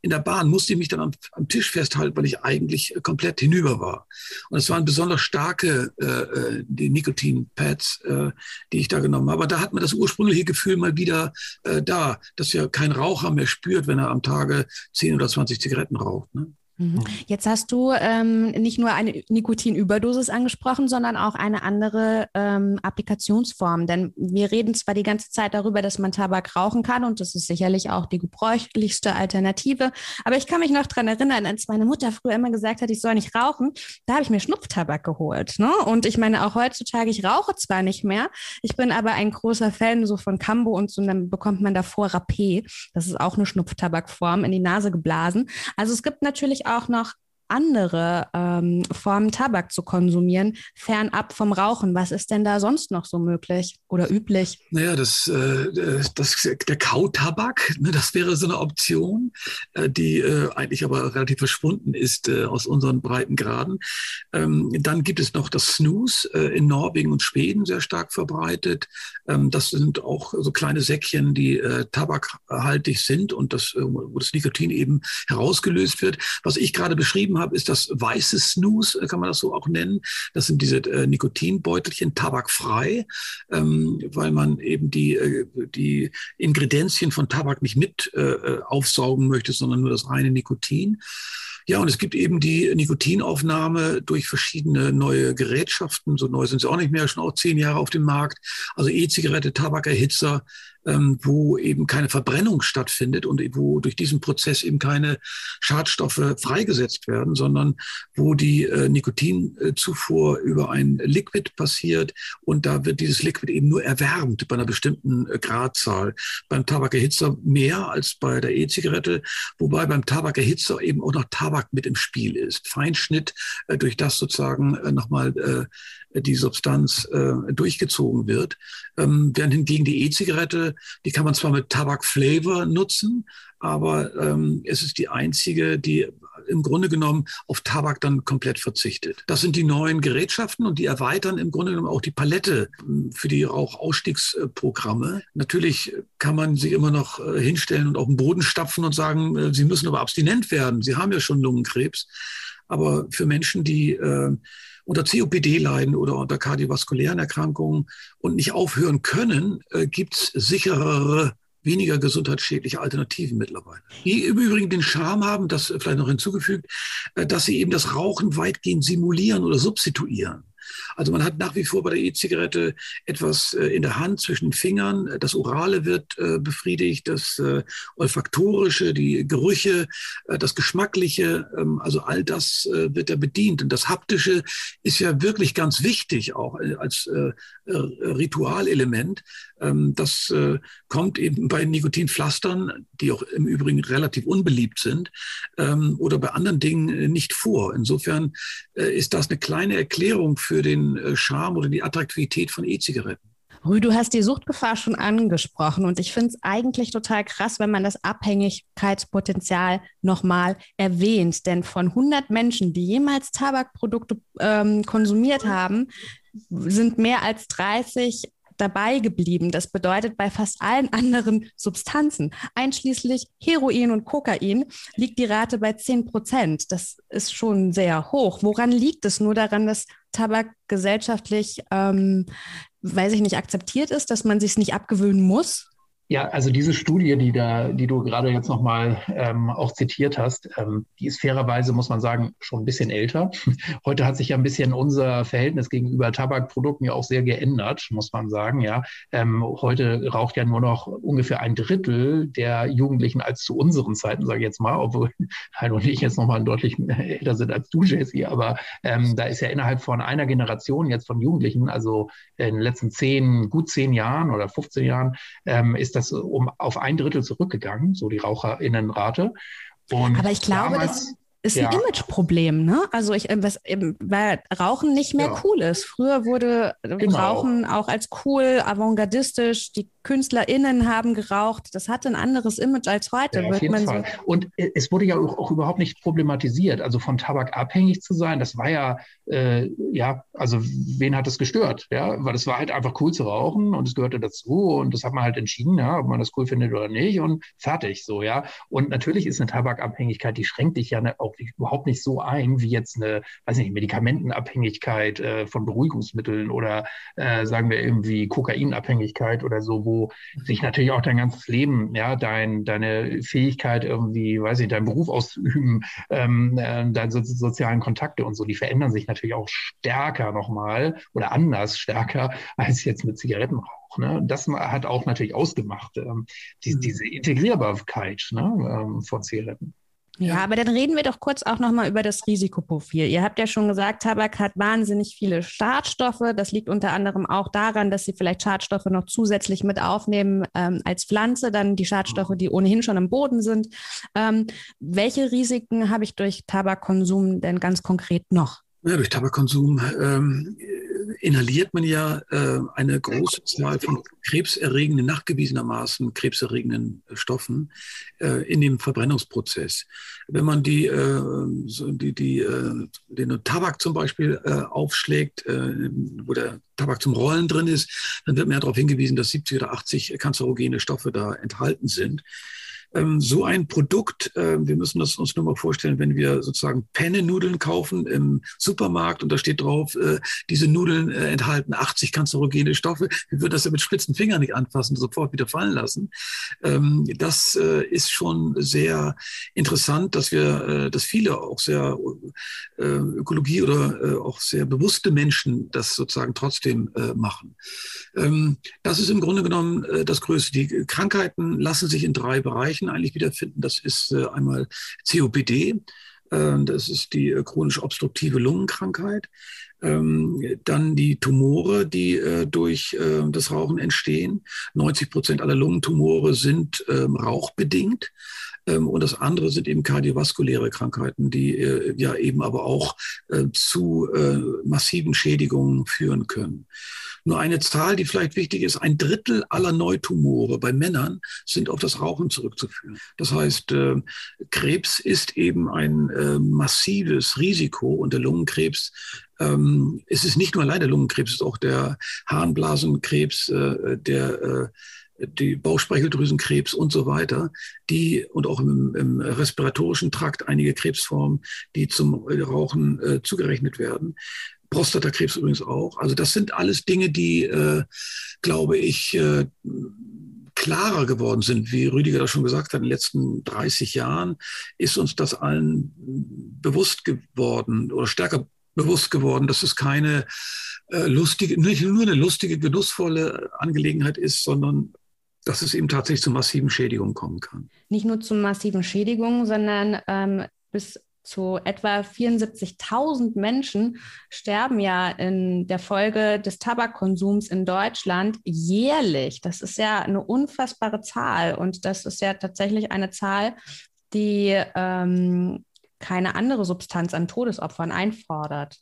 [0.03, 3.41] in der Bahn musste ich mich dann am, am Tisch festhalten, weil ich eigentlich komplett
[3.41, 4.07] hinüber war.
[4.51, 8.31] Und es waren besonders starke äh, äh, die Nikotin-Pads, äh,
[8.73, 9.39] die ich da genommen habe.
[9.39, 11.33] Aber da hat man das ursprüngliche Gefühl mal wieder
[11.65, 15.61] äh, da, dass ja kein Raucher mehr spürt, wenn er am Tage 10 oder 20
[15.61, 16.35] Zigaretten raucht.
[16.35, 16.53] Ne?
[16.79, 16.89] Mhm.
[16.95, 17.05] Mhm.
[17.27, 23.87] Jetzt hast du ähm, nicht nur eine Nikotinüberdosis angesprochen, sondern auch eine andere ähm, Applikationsform.
[23.87, 27.35] Denn wir reden zwar die ganze Zeit darüber, dass man Tabak rauchen kann und das
[27.35, 29.93] ist sicherlich auch die gebräuchlichste Alternative.
[30.25, 33.01] Aber ich kann mich noch daran erinnern, als meine Mutter früher immer gesagt hat, ich
[33.01, 33.73] soll nicht rauchen,
[34.07, 35.57] da habe ich mir Schnupftabak geholt.
[35.59, 35.71] Ne?
[35.87, 38.31] Und ich meine auch heutzutage, ich rauche zwar nicht mehr,
[38.63, 41.75] ich bin aber ein großer Fan so von Cambo und so, und dann bekommt man
[41.75, 42.65] davor Rapé.
[42.95, 45.49] Das ist auch eine Schnupftabakform in die Nase geblasen.
[45.77, 47.15] Also es gibt natürlich auch noch
[47.49, 51.95] andere ähm, Formen Tabak zu konsumieren, fernab vom Rauchen.
[51.95, 54.59] Was ist denn da sonst noch so möglich oder üblich?
[54.71, 59.33] Naja, das, äh, das, der Kautabak, ne, das wäre so eine Option,
[59.73, 63.79] äh, die äh, eigentlich aber relativ verschwunden ist äh, aus unseren Breitengraden.
[64.33, 68.89] Ähm, dann gibt es noch das Snooze äh, in Norwegen und Schweden sehr stark verbreitet.
[69.27, 74.33] Ähm, das sind auch so kleine Säckchen, die äh, tabakhaltig sind und das, wo das
[74.33, 76.19] Nikotin eben herausgelöst wird.
[76.43, 80.01] Was ich gerade beschrieben habe, ist das weiße Snooze, kann man das so auch nennen.
[80.35, 83.07] Das sind diese Nikotinbeutelchen, tabakfrei,
[83.51, 85.19] ähm, weil man eben die,
[85.75, 88.13] die Ingredienzien von Tabak nicht mit
[88.67, 91.01] aufsaugen möchte, sondern nur das reine Nikotin.
[91.67, 96.17] Ja, und es gibt eben die Nikotinaufnahme durch verschiedene neue Gerätschaften.
[96.17, 98.39] So neu sind sie auch nicht mehr, schon auch zehn Jahre auf dem Markt.
[98.75, 100.47] Also E-Zigarette, Tabakerhitzer,
[100.89, 105.19] ähm, wo eben keine Verbrennung stattfindet und wo durch diesen Prozess eben keine
[105.61, 107.77] Schadstoffe freigesetzt werden, sondern
[108.17, 113.85] wo die äh, Nikotinzufuhr über ein Liquid passiert und da wird dieses Liquid eben nur
[113.85, 116.15] erwärmt bei einer bestimmten äh, Gradzahl.
[116.49, 119.23] Beim Tabakerhitzer mehr als bei der E-Zigarette,
[119.59, 122.69] wobei beim Tabakerhitzer eben auch noch Tabak mit im Spiel ist.
[122.69, 123.35] Feinschnitt,
[123.67, 125.67] äh, durch das sozusagen äh, nochmal äh,
[126.15, 128.57] die Substanz äh, durchgezogen wird.
[128.97, 133.27] Ähm, während hingegen die E-Zigarette, die kann man zwar mit Tabakflavor nutzen,
[133.61, 136.07] aber ähm, es ist die einzige, die
[136.47, 139.25] im Grunde genommen auf Tabak dann komplett verzichtet.
[139.27, 143.13] Das sind die neuen Gerätschaften und die erweitern im Grunde genommen auch die Palette hm,
[143.13, 145.23] für die Rauchausstiegsprogramme.
[145.35, 149.37] Natürlich kann man sie immer noch äh, hinstellen und auf den Boden stapfen und sagen,
[149.37, 150.83] äh, sie müssen aber abstinent werden.
[150.83, 152.07] Sie haben ja schon Lungenkrebs.
[152.69, 154.37] Aber für Menschen, die äh,
[154.89, 157.87] unter COPD leiden oder unter kardiovaskulären Erkrankungen
[158.19, 163.83] und nicht aufhören können, äh, gibt es sicherere weniger gesundheitsschädliche Alternativen mittlerweile.
[164.07, 166.71] Die im Übrigen den Charme haben, das vielleicht noch hinzugefügt,
[167.17, 170.45] äh, dass sie eben das Rauchen weitgehend simulieren oder substituieren.
[170.99, 172.75] Also man hat nach wie vor bei der E-Zigarette
[173.07, 175.09] etwas äh, in der Hand zwischen den Fingern.
[175.21, 177.63] Das Orale wird äh, befriedigt, das äh,
[177.95, 179.87] Olfaktorische, die Gerüche,
[180.27, 183.63] das Geschmackliche, ähm, also all das wird da bedient.
[183.63, 184.43] Und das Haptische
[184.83, 187.09] ist ja wirklich ganz wichtig auch als
[187.67, 189.23] Ritualelement.
[189.61, 190.33] Ähm, das
[190.89, 195.11] kommt eben bei Nikotinpflastern, die auch im Übrigen relativ unbeliebt sind,
[195.57, 197.75] ähm, oder bei anderen Dingen nicht vor.
[197.75, 198.33] Insofern
[198.75, 203.29] ist das eine kleine Erklärung für den äh, Charme oder die Attraktivität von E-Zigaretten.
[203.65, 207.73] Rü, du hast die Suchtgefahr schon angesprochen und ich finde es eigentlich total krass, wenn
[207.73, 211.45] man das Abhängigkeitspotenzial nochmal erwähnt.
[211.45, 215.89] Denn von 100 Menschen, die jemals Tabakprodukte ähm, konsumiert haben,
[216.51, 219.51] sind mehr als 30 dabei geblieben.
[219.51, 224.67] Das bedeutet, bei fast allen anderen Substanzen, einschließlich Heroin und Kokain,
[224.97, 226.71] liegt die Rate bei 10 Prozent.
[226.71, 228.43] Das ist schon sehr hoch.
[228.43, 229.21] Woran liegt es?
[229.21, 232.27] Nur daran, dass Tabak gesellschaftlich, ähm,
[232.83, 235.71] weiß ich nicht, akzeptiert ist, dass man sich nicht abgewöhnen muss?
[236.11, 240.49] Ja, also diese Studie, die da, die du gerade jetzt nochmal ähm, auch zitiert hast,
[240.57, 243.31] ähm, die ist fairerweise, muss man sagen, schon ein bisschen älter.
[243.85, 248.11] Heute hat sich ja ein bisschen unser Verhältnis gegenüber Tabakprodukten ja auch sehr geändert, muss
[248.11, 248.63] man sagen.
[248.63, 253.95] Ja, ähm, heute raucht ja nur noch ungefähr ein Drittel der Jugendlichen als zu unseren
[253.95, 255.11] Zeiten, sage ich jetzt mal, obwohl
[255.61, 258.29] Heino und ich jetzt nochmal deutlich älter sind als du, Jesse.
[258.29, 262.63] Aber ähm, da ist ja innerhalb von einer Generation jetzt von Jugendlichen, also in den
[262.63, 265.13] letzten zehn, gut zehn Jahren oder 15 Jahren,
[265.45, 269.33] ähm, ist das um auf ein Drittel zurückgegangen, so die Raucherinnenrate.
[269.91, 271.69] Und Aber ich glaube, damals, das ist ja.
[271.69, 272.83] ein Imageproblem, ne?
[272.93, 273.61] Also ich, äh, was,
[274.01, 275.41] weil Rauchen nicht mehr ja.
[275.45, 275.85] cool ist.
[275.85, 277.19] Früher wurde genau.
[277.19, 281.75] Rauchen auch als cool, avantgardistisch, die KünstlerInnen haben geraucht.
[281.75, 283.43] Das hatte ein anderes Image als heute.
[283.43, 284.05] Ja, auf jeden Fall.
[284.07, 286.81] So und es wurde ja auch, auch, überhaupt nicht problematisiert.
[286.81, 291.37] Also von Tabak abhängig zu sein, das war ja, äh, ja, also wen hat das
[291.37, 291.89] gestört?
[291.91, 295.05] Ja, weil es war halt einfach cool zu rauchen und es gehörte dazu und das
[295.05, 298.23] hat man halt entschieden, ja, ob man das cool findet oder nicht und fertig so,
[298.23, 298.45] ja.
[298.71, 302.63] Und natürlich ist eine Tabakabhängigkeit, die schränkt dich ja ne, auch überhaupt nicht so ein
[302.63, 309.45] wie jetzt eine, weiß nicht, Medikamentenabhängigkeit äh, von Beruhigungsmitteln oder äh, sagen wir irgendwie Kokainabhängigkeit
[309.45, 309.98] oder so, wo
[310.45, 315.09] sich natürlich auch dein ganzes Leben, ja, dein, deine Fähigkeit irgendwie, weiß ich, deinen Beruf
[315.09, 320.33] auszuüben, ähm, äh, deine so, sozialen Kontakte und so, die verändern sich natürlich auch stärker
[320.33, 323.99] nochmal oder anders stärker als jetzt mit Zigarettenrauch.
[323.99, 324.21] Ne?
[324.25, 326.27] Das hat auch natürlich ausgemacht, ähm,
[326.65, 326.81] die, mhm.
[326.81, 329.75] diese Integrierbarkeit ne, ähm, von Zigaretten.
[330.19, 333.07] Ja, aber dann reden wir doch kurz auch nochmal über das Risikoprofil.
[333.09, 336.23] Ihr habt ja schon gesagt, Tabak hat wahnsinnig viele Schadstoffe.
[336.37, 340.83] Das liegt unter anderem auch daran, dass sie vielleicht Schadstoffe noch zusätzlich mit aufnehmen ähm,
[340.85, 343.69] als Pflanze, dann die Schadstoffe, die ohnehin schon im Boden sind.
[344.15, 344.47] Ähm,
[344.81, 348.63] welche Risiken habe ich durch Tabakkonsum denn ganz konkret noch?
[348.83, 350.57] Ja, durch Tabakkonsum ähm,
[351.21, 357.73] inhaliert man ja äh, eine große Zahl von krebserregenden, nachgewiesenermaßen krebserregenden Stoffen
[358.21, 359.87] äh, in dem Verbrennungsprozess.
[360.27, 361.23] Wenn man die, äh,
[361.67, 365.91] so die, die, äh, den Tabak zum Beispiel äh, aufschlägt, äh,
[366.25, 369.63] wo der Tabak zum Rollen drin ist, dann wird mir ja darauf hingewiesen, dass 70
[369.63, 372.23] oder 80 kanzerogene Stoffe da enthalten sind.
[372.95, 376.89] Ähm, so ein Produkt, äh, wir müssen das uns nur mal vorstellen, wenn wir sozusagen
[376.93, 382.75] Penne-Nudeln kaufen im Supermarkt und da steht drauf, äh, diese Nudeln äh, enthalten 80 kanzerogene
[382.75, 386.11] Stoffe, wir würden das ja mit spitzen Fingern nicht anfassen, sofort wieder fallen lassen.
[386.63, 389.17] Ähm, das äh, ist schon sehr
[389.55, 391.97] interessant, dass wir, äh, dass viele auch sehr
[392.77, 397.57] äh, Ökologie oder auch sehr bewusste Menschen das sozusagen trotzdem machen.
[398.17, 400.53] Ähm, das ist im Grunde genommen das Größte.
[400.53, 403.61] Die Krankheiten lassen sich in drei Bereichen Bereichen eigentlich wiederfinden.
[403.61, 404.67] Das ist äh, einmal
[405.11, 405.81] COPD,
[406.31, 409.29] äh, das ist die äh, chronisch obstruktive Lungenkrankheit.
[409.81, 412.97] Ähm, dann die Tumore, die durch
[413.31, 414.43] das Rauchen entstehen.
[414.75, 418.11] 90 Prozent aller Lungentumore sind ähm, rauchbedingt.
[418.69, 421.57] Ähm, und das andere sind eben kardiovaskuläre Krankheiten, die
[421.97, 422.97] ja eben aber auch
[423.53, 424.09] zu
[424.65, 426.67] massiven Schädigungen führen können.
[427.29, 431.79] Nur eine Zahl, die vielleicht wichtig ist, ein Drittel aller Neutumore bei Männern sind auf
[431.79, 432.99] das Rauchen zurückzuführen.
[433.19, 433.97] Das heißt, äh,
[434.51, 438.93] Krebs ist eben ein äh, massives Risiko und der Lungenkrebs
[439.41, 444.71] ähm, es ist nicht nur allein der Lungenkrebs, es ist auch der Harnblasenkrebs, äh, der
[445.19, 447.53] die Bauchspeicheldrüsenkrebs und so weiter,
[447.91, 451.43] die und auch im, im respiratorischen Trakt einige Krebsformen,
[451.75, 454.15] die zum Rauchen äh, zugerechnet werden.
[454.71, 455.99] Prostatakrebs übrigens auch.
[455.99, 457.85] Also das sind alles Dinge, die, äh,
[458.43, 459.47] glaube ich, äh,
[460.55, 461.73] klarer geworden sind.
[461.73, 464.37] Wie Rüdiger das schon gesagt hat, in den letzten 30 Jahren
[464.77, 465.95] ist uns das allen
[466.61, 470.27] bewusst geworden oder stärker bewusst geworden, dass es keine
[470.91, 474.95] äh, lustige, nicht nur eine lustige, genussvolle Angelegenheit ist, sondern
[475.45, 477.71] dass es eben tatsächlich zu massiven Schädigungen kommen kann.
[477.89, 483.99] Nicht nur zu massiven Schädigungen, sondern ähm, bis zu etwa 74.000 Menschen
[484.31, 489.43] sterben ja in der Folge des Tabakkonsums in Deutschland jährlich.
[489.43, 493.57] Das ist ja eine unfassbare Zahl und das ist ja tatsächlich eine Zahl,
[494.15, 495.67] die ähm,
[495.99, 498.79] keine andere Substanz an Todesopfern einfordert.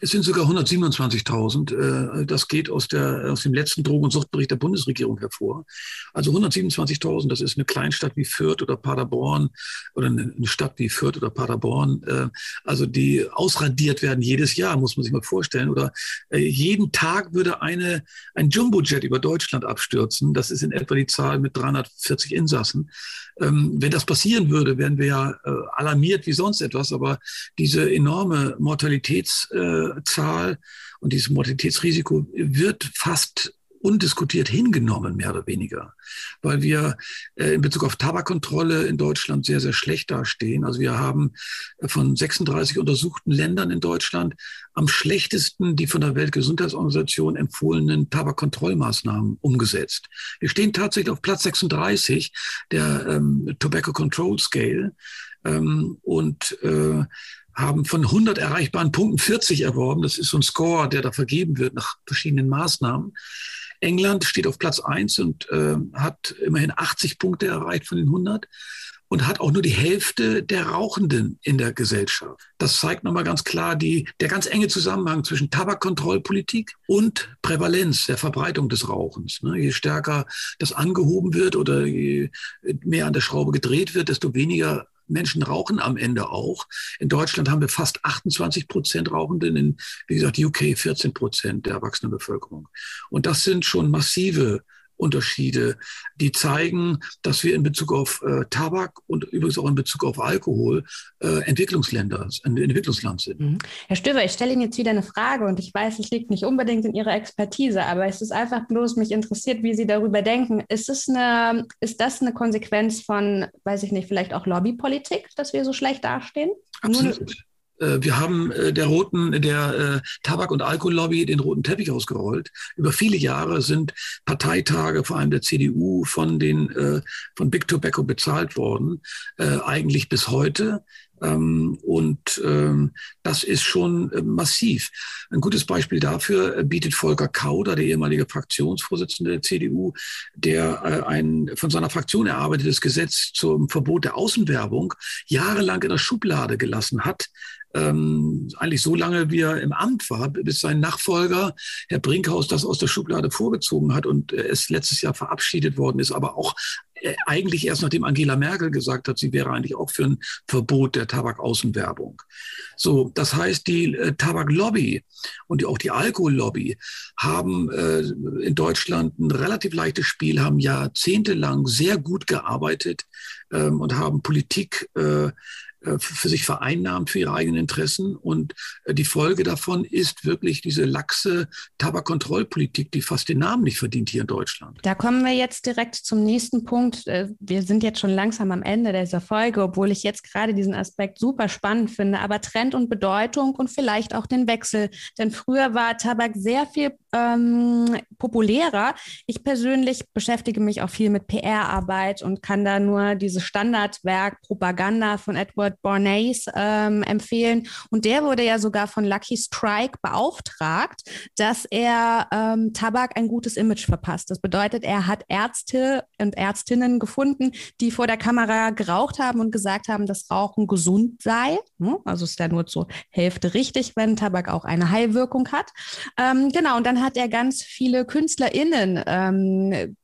[0.00, 2.20] Es sind sogar 127.000.
[2.22, 5.64] Äh, das geht aus, der, aus dem letzten Drogen- und Suchtbericht der Bundesregierung hervor.
[6.12, 9.50] Also 127.000, das ist eine Kleinstadt wie Fürth oder Paderborn
[9.94, 12.02] oder eine Stadt wie Fürth oder Paderborn.
[12.06, 12.28] Äh,
[12.64, 15.68] also die ausradiert werden jedes Jahr, muss man sich mal vorstellen.
[15.68, 15.92] Oder
[16.30, 20.34] äh, jeden Tag würde eine, ein Jumbojet über Deutschland abstürzen.
[20.34, 22.90] Das ist in etwa die Zahl mit 340 Insassen.
[23.40, 25.34] Ähm, wenn das passieren würde, wären wir ja
[25.72, 26.92] alarmiert wie sonst etwas.
[26.92, 27.18] Aber
[27.58, 29.48] diese enorme Mortalitäts
[30.04, 30.58] Zahl
[31.00, 35.92] und dieses Mortalitätsrisiko wird fast undiskutiert hingenommen, mehr oder weniger,
[36.40, 36.96] weil wir
[37.34, 40.64] äh, in Bezug auf Tabakkontrolle in Deutschland sehr, sehr schlecht dastehen.
[40.64, 41.32] Also wir haben
[41.84, 44.34] von 36 untersuchten Ländern in Deutschland
[44.74, 50.06] am schlechtesten die von der Weltgesundheitsorganisation empfohlenen Tabakkontrollmaßnahmen umgesetzt.
[50.38, 52.32] Wir stehen tatsächlich auf Platz 36
[52.70, 54.94] der ähm, Tobacco Control Scale
[55.44, 57.04] ähm, und äh,
[57.54, 60.02] haben von 100 erreichbaren Punkten 40 erworben.
[60.02, 63.14] Das ist so ein Score, der da vergeben wird nach verschiedenen Maßnahmen.
[63.80, 68.46] England steht auf Platz 1 und äh, hat immerhin 80 Punkte erreicht von den 100
[69.12, 72.40] und hat auch nur die Hälfte der Rauchenden in der Gesellschaft.
[72.56, 78.16] Das zeigt nochmal ganz klar die, der ganz enge Zusammenhang zwischen Tabakkontrollpolitik und Prävalenz der
[78.16, 79.42] Verbreitung des Rauchens.
[79.42, 80.24] Ne, je stärker
[80.58, 82.30] das angehoben wird oder je
[82.84, 86.66] mehr an der Schraube gedreht wird, desto weniger Menschen rauchen am Ende auch.
[86.98, 89.76] In Deutschland haben wir fast 28 Prozent Rauchenden, in,
[90.08, 92.68] wie gesagt, UK 14 Prozent der erwachsenen Bevölkerung.
[93.10, 94.62] Und das sind schon massive
[95.02, 95.76] Unterschiede,
[96.16, 100.20] die zeigen, dass wir in Bezug auf äh, Tabak und übrigens auch in Bezug auf
[100.20, 100.84] Alkohol
[101.20, 103.40] äh, Entwicklungsländer, ein Entwicklungsland sind.
[103.40, 103.58] Mhm.
[103.88, 106.44] Herr Stöber, ich stelle Ihnen jetzt wieder eine Frage und ich weiß, es liegt nicht
[106.44, 110.62] unbedingt in Ihrer Expertise, aber es ist einfach bloß mich interessiert, wie Sie darüber denken.
[110.68, 115.52] Ist, es eine, ist das eine Konsequenz von, weiß ich nicht, vielleicht auch Lobbypolitik, dass
[115.52, 116.50] wir so schlecht dastehen?
[116.80, 117.20] Absolut.
[117.20, 117.34] Äh,
[117.82, 122.50] wir haben äh, der roten, der äh, Tabak- und Alkohollobby den roten Teppich ausgerollt.
[122.76, 127.02] Über viele Jahre sind Parteitage, vor allem der CDU, von den
[127.36, 129.00] von Big Tobacco bezahlt worden.
[129.36, 130.84] Eigentlich bis heute.
[131.22, 132.92] Ähm, und ähm,
[133.22, 134.90] das ist schon massiv.
[135.30, 139.92] Ein gutes Beispiel dafür bietet Volker Kauder, der ehemalige Fraktionsvorsitzende der CDU,
[140.34, 144.94] der ein von seiner Fraktion erarbeitetes Gesetz zum Verbot der Außenwerbung
[145.26, 147.28] jahrelang in der Schublade gelassen hat,
[147.74, 151.54] ähm, eigentlich so lange, wie er im Amt war, bis sein Nachfolger,
[151.88, 155.98] Herr Brinkhaus, das aus der Schublade vorgezogen hat und äh, es letztes Jahr verabschiedet worden
[155.98, 156.54] ist, aber auch
[157.02, 160.94] äh, eigentlich erst nachdem Angela Merkel gesagt hat, sie wäre eigentlich auch für ein Verbot
[160.94, 162.20] der Tabakaußenwerbung.
[162.76, 165.02] So, das heißt, die äh, Tabaklobby
[165.46, 166.76] und die, auch die Alkohollobby
[167.18, 168.00] haben äh,
[168.44, 173.04] in Deutschland ein relativ leichtes Spiel, haben jahrzehntelang sehr gut gearbeitet
[173.52, 175.30] ähm, und haben Politik äh,
[175.98, 178.16] für sich vereinnahmt für ihre eigenen Interessen.
[178.16, 183.78] Und äh, die Folge davon ist wirklich diese laxe Tabakkontrollpolitik, die fast den Namen nicht
[183.78, 184.78] verdient hier in Deutschland.
[184.82, 187.06] Da kommen wir jetzt direkt zum nächsten Punkt.
[187.06, 190.74] Äh, wir sind jetzt schon langsam am Ende dieser Folge, obwohl ich jetzt gerade diesen
[190.74, 192.20] Aspekt super spannend finde.
[192.20, 194.90] Aber Trend und Bedeutung und vielleicht auch den Wechsel.
[195.18, 198.94] Denn früher war Tabak sehr viel ähm, populärer.
[199.26, 205.18] Ich persönlich beschäftige mich auch viel mit PR-Arbeit und kann da nur dieses Standardwerk Propaganda
[205.18, 207.68] von Edward Bernays ähm, empfehlen.
[207.90, 211.02] Und der wurde ja sogar von Lucky Strike beauftragt,
[211.36, 214.30] dass er ähm, Tabak ein gutes Image verpasst.
[214.30, 219.50] Das bedeutet, er hat Ärzte und Ärztinnen gefunden, die vor der Kamera geraucht haben und
[219.50, 221.58] gesagt haben, dass Rauchen gesund sei.
[221.78, 221.98] Hm?
[222.04, 225.70] Also ist ja nur zur Hälfte richtig, wenn Tabak auch eine Heilwirkung hat.
[226.18, 229.96] Ähm, genau, und dann hat er ganz viele KünstlerInnen ähm,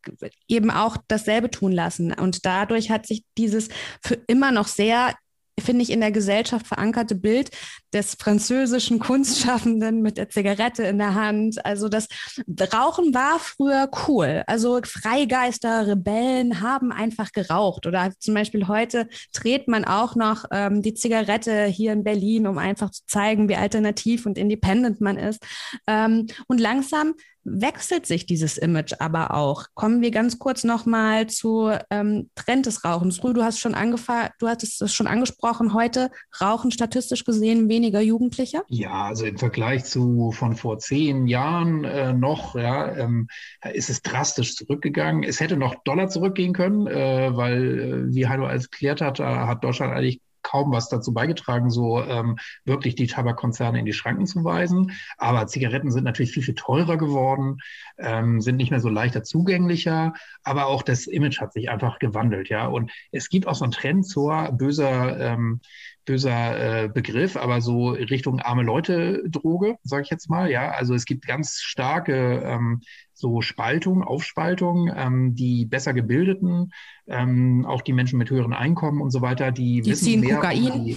[0.48, 2.12] eben auch dasselbe tun lassen.
[2.12, 3.68] Und dadurch hat sich dieses
[4.02, 5.14] für immer noch sehr
[5.60, 7.50] finde ich, in der Gesellschaft verankerte Bild
[7.92, 11.64] des französischen Kunstschaffenden mit der Zigarette in der Hand.
[11.64, 12.08] Also das
[12.72, 14.44] Rauchen war früher cool.
[14.46, 17.86] Also Freigeister, Rebellen haben einfach geraucht.
[17.86, 22.58] Oder zum Beispiel heute dreht man auch noch ähm, die Zigarette hier in Berlin, um
[22.58, 25.44] einfach zu zeigen, wie alternativ und independent man ist.
[25.86, 29.66] Ähm, und langsam wechselt sich dieses Image aber auch.
[29.74, 33.22] Kommen wir ganz kurz nochmal zu ähm, Trend des Rauchens.
[33.22, 38.00] Rü, du hast schon angefangen, du hattest es schon angesprochen, heute rauchen statistisch gesehen weniger
[38.00, 38.62] Jugendliche?
[38.68, 43.28] Ja, also im Vergleich zu von vor zehn Jahren äh, noch, ja, ähm,
[43.72, 45.22] ist es drastisch zurückgegangen.
[45.22, 49.64] Es hätte noch Dollar zurückgehen können, äh, weil, äh, wie Heino als erklärt hat, hat
[49.64, 54.44] Deutschland eigentlich kaum was dazu beigetragen, so ähm, wirklich die Tabakkonzerne in die Schranken zu
[54.44, 54.92] weisen.
[55.18, 57.58] Aber Zigaretten sind natürlich viel, viel teurer geworden,
[57.98, 62.48] ähm, sind nicht mehr so leichter zugänglicher, aber auch das Image hat sich einfach gewandelt,
[62.48, 62.66] ja.
[62.66, 65.60] Und es gibt auch so einen Trend zur böser, ähm,
[66.06, 70.70] böser äh, Begriff, aber so Richtung arme Leute Droge, sage ich jetzt mal, ja.
[70.70, 72.80] Also es gibt ganz starke ähm,
[73.18, 76.72] so Spaltung, Aufspaltung, ähm, die besser gebildeten,
[77.08, 80.36] ähm, auch die Menschen mit höheren Einkommen und so weiter, die, die wissen ziehen mehr.
[80.36, 80.84] Kokain.
[80.84, 80.96] Die,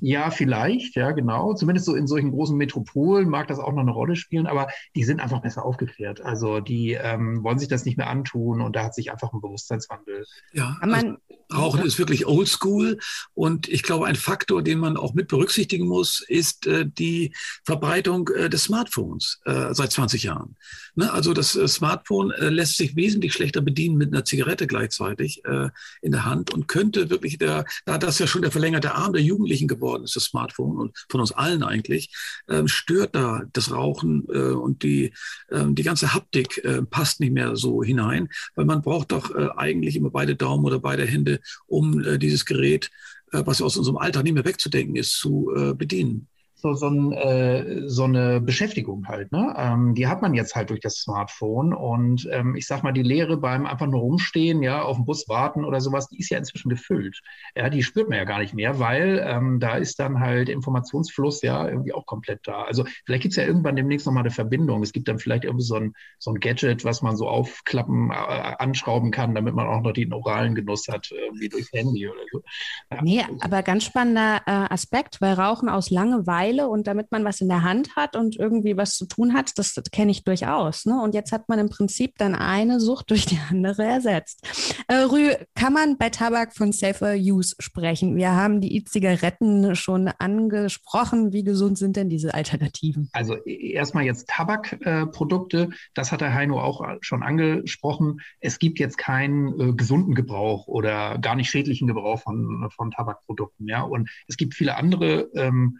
[0.00, 1.54] ja, vielleicht, ja, genau.
[1.54, 5.04] Zumindest so in solchen großen Metropolen mag das auch noch eine Rolle spielen, aber die
[5.04, 6.20] sind einfach besser aufgeklärt.
[6.20, 9.40] Also die ähm, wollen sich das nicht mehr antun und da hat sich einfach ein
[9.40, 10.26] Bewusstseinswandel.
[10.52, 11.16] Ja, also
[11.54, 12.98] Rauchen ist wirklich oldschool
[13.34, 18.28] und ich glaube, ein Faktor, den man auch mit berücksichtigen muss, ist äh, die Verbreitung
[18.28, 20.56] äh, des Smartphones äh, seit 20 Jahren.
[20.94, 21.12] Ne?
[21.12, 25.68] Also das äh, Smartphone äh, lässt sich wesentlich schlechter bedienen mit einer Zigarette gleichzeitig äh,
[26.02, 29.22] in der Hand und könnte wirklich der, da das ja schon der verlängerte Arm der
[29.22, 32.14] Jugendlichen geworden ist, das Smartphone und von uns allen eigentlich,
[32.48, 35.12] ähm, stört da das Rauchen und die,
[35.50, 40.10] ähm, die ganze Haptik passt nicht mehr so hinein, weil man braucht doch eigentlich immer
[40.10, 42.90] beide Daumen oder beide Hände, um äh, dieses Gerät,
[43.32, 46.28] äh, was aus unserem Alltag nicht mehr wegzudenken ist, zu äh, bedienen
[46.64, 49.30] so, so, ein, äh, so eine Beschäftigung halt.
[49.32, 49.54] Ne?
[49.56, 51.74] Ähm, die hat man jetzt halt durch das Smartphone.
[51.74, 55.28] Und ähm, ich sag mal, die Lehre beim einfach nur rumstehen, ja, auf den Bus
[55.28, 57.20] warten oder sowas, die ist ja inzwischen gefüllt.
[57.54, 61.42] Ja, die spürt man ja gar nicht mehr, weil ähm, da ist dann halt Informationsfluss
[61.42, 62.62] ja irgendwie auch komplett da.
[62.62, 64.82] Also vielleicht gibt es ja irgendwann demnächst nochmal eine Verbindung.
[64.82, 68.14] Es gibt dann vielleicht irgendwie so ein, so ein Gadget, was man so aufklappen, äh,
[68.14, 72.42] anschrauben kann, damit man auch noch den oralen Genuss hat, irgendwie durchs Handy oder so.
[72.90, 73.02] Ja.
[73.02, 77.40] Nee, aber ganz spannender äh, Aspekt, weil Rauchen aus Langeweile Langeweile und damit man was
[77.40, 80.86] in der Hand hat und irgendwie was zu tun hat, das, das kenne ich durchaus.
[80.86, 81.00] Ne?
[81.00, 84.46] Und jetzt hat man im Prinzip dann eine Sucht durch die andere ersetzt.
[84.88, 88.16] Äh, Rü, kann man bei Tabak von Safer Use sprechen?
[88.16, 91.32] Wir haben die E-Zigaretten schon angesprochen.
[91.32, 93.08] Wie gesund sind denn diese Alternativen?
[93.12, 98.20] Also e, erstmal jetzt Tabakprodukte, äh, das hat der Heino auch schon angesprochen.
[98.40, 103.68] Es gibt jetzt keinen äh, gesunden Gebrauch oder gar nicht schädlichen Gebrauch von, von Tabakprodukten.
[103.68, 103.82] Ja?
[103.82, 105.78] Und es gibt viele andere ähm,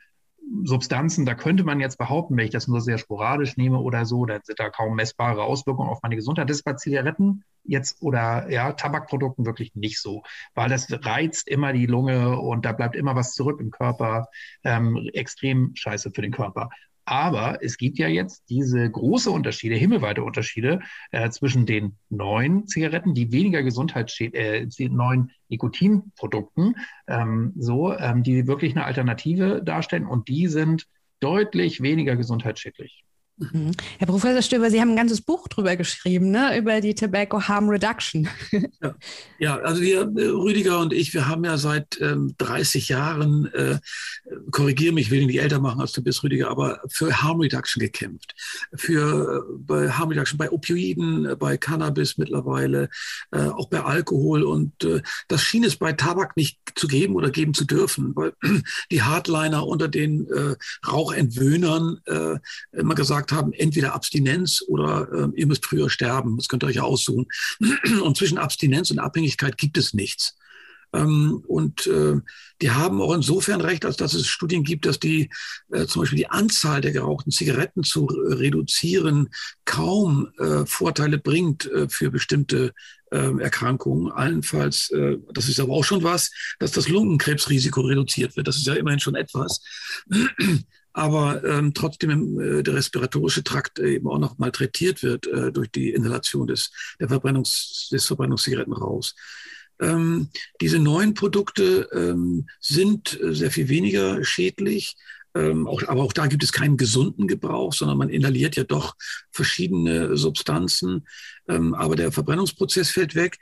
[0.64, 4.24] Substanzen, da könnte man jetzt behaupten, wenn ich das nur sehr sporadisch nehme oder so,
[4.26, 6.48] dann sind da kaum messbare Auswirkungen auf meine Gesundheit.
[6.48, 10.22] Das ist bei Zigaretten jetzt oder ja, Tabakprodukten wirklich nicht so,
[10.54, 14.28] weil das reizt immer die Lunge und da bleibt immer was zurück im Körper.
[14.64, 16.70] Ähm, extrem scheiße für den Körper.
[17.04, 20.80] Aber es gibt ja jetzt diese große Unterschiede, himmelweite Unterschiede
[21.10, 26.76] äh, zwischen den neuen Zigaretten, die weniger gesundheitsschädlich, äh, neuen Nikotinprodukten,
[27.06, 30.86] ähm, so, ähm, die wirklich eine Alternative darstellen und die sind
[31.20, 33.04] deutlich weniger gesundheitsschädlich.
[33.36, 33.72] Mhm.
[33.98, 36.56] Herr Professor Stöber, Sie haben ein ganzes Buch drüber geschrieben, ne?
[36.56, 38.28] über die Tobacco Harm Reduction.
[38.80, 38.94] Ja,
[39.38, 43.78] ja also wir, äh, Rüdiger und ich, wir haben ja seit ähm, 30 Jahren, äh,
[44.50, 47.80] korrigiere mich, will ihn nicht älter machen als du bist, Rüdiger, aber für Harm Reduction
[47.80, 48.34] gekämpft.
[48.74, 52.88] Für äh, bei Harm Reduction, bei Opioiden, äh, bei Cannabis mittlerweile,
[53.32, 54.42] äh, auch bei Alkohol.
[54.42, 54.72] Und
[55.28, 58.32] das schien es bei Tabak nicht zu geben oder geben zu dürfen, weil
[58.90, 60.26] die Hardliner unter den
[60.86, 62.00] Rauchentwöhnern
[62.72, 66.36] immer gesagt gesagt haben, entweder Abstinenz oder äh, ihr müsst früher sterben.
[66.36, 67.26] Das könnt ihr euch aussuchen.
[68.02, 70.36] Und zwischen Abstinenz und Abhängigkeit gibt es nichts.
[70.92, 72.20] Ähm, und äh,
[72.62, 75.28] die haben auch insofern recht, als dass es Studien gibt, dass die
[75.72, 79.30] äh, zum Beispiel die Anzahl der gerauchten Zigaretten zu reduzieren
[79.64, 82.72] kaum äh, Vorteile bringt äh, für bestimmte
[83.10, 84.12] äh, Erkrankungen.
[84.12, 88.46] Allenfalls, äh, das ist aber auch schon was, dass das Lungenkrebsrisiko reduziert wird.
[88.46, 89.62] Das ist ja immerhin schon etwas
[90.94, 95.90] aber ähm, trotzdem äh, der respiratorische Trakt eben auch noch malträtiert wird äh, durch die
[95.90, 96.70] Inhalation des,
[97.00, 99.14] der Verbrennungs, des Verbrennungszigarettenrauchs.
[99.80, 100.28] Ähm,
[100.60, 104.96] diese neuen Produkte ähm, sind äh, sehr viel weniger schädlich,
[105.36, 108.94] ähm, auch, aber auch da gibt es keinen gesunden Gebrauch, sondern man inhaliert ja doch
[109.32, 111.06] verschiedene Substanzen.
[111.48, 113.38] Ähm, aber der Verbrennungsprozess fällt weg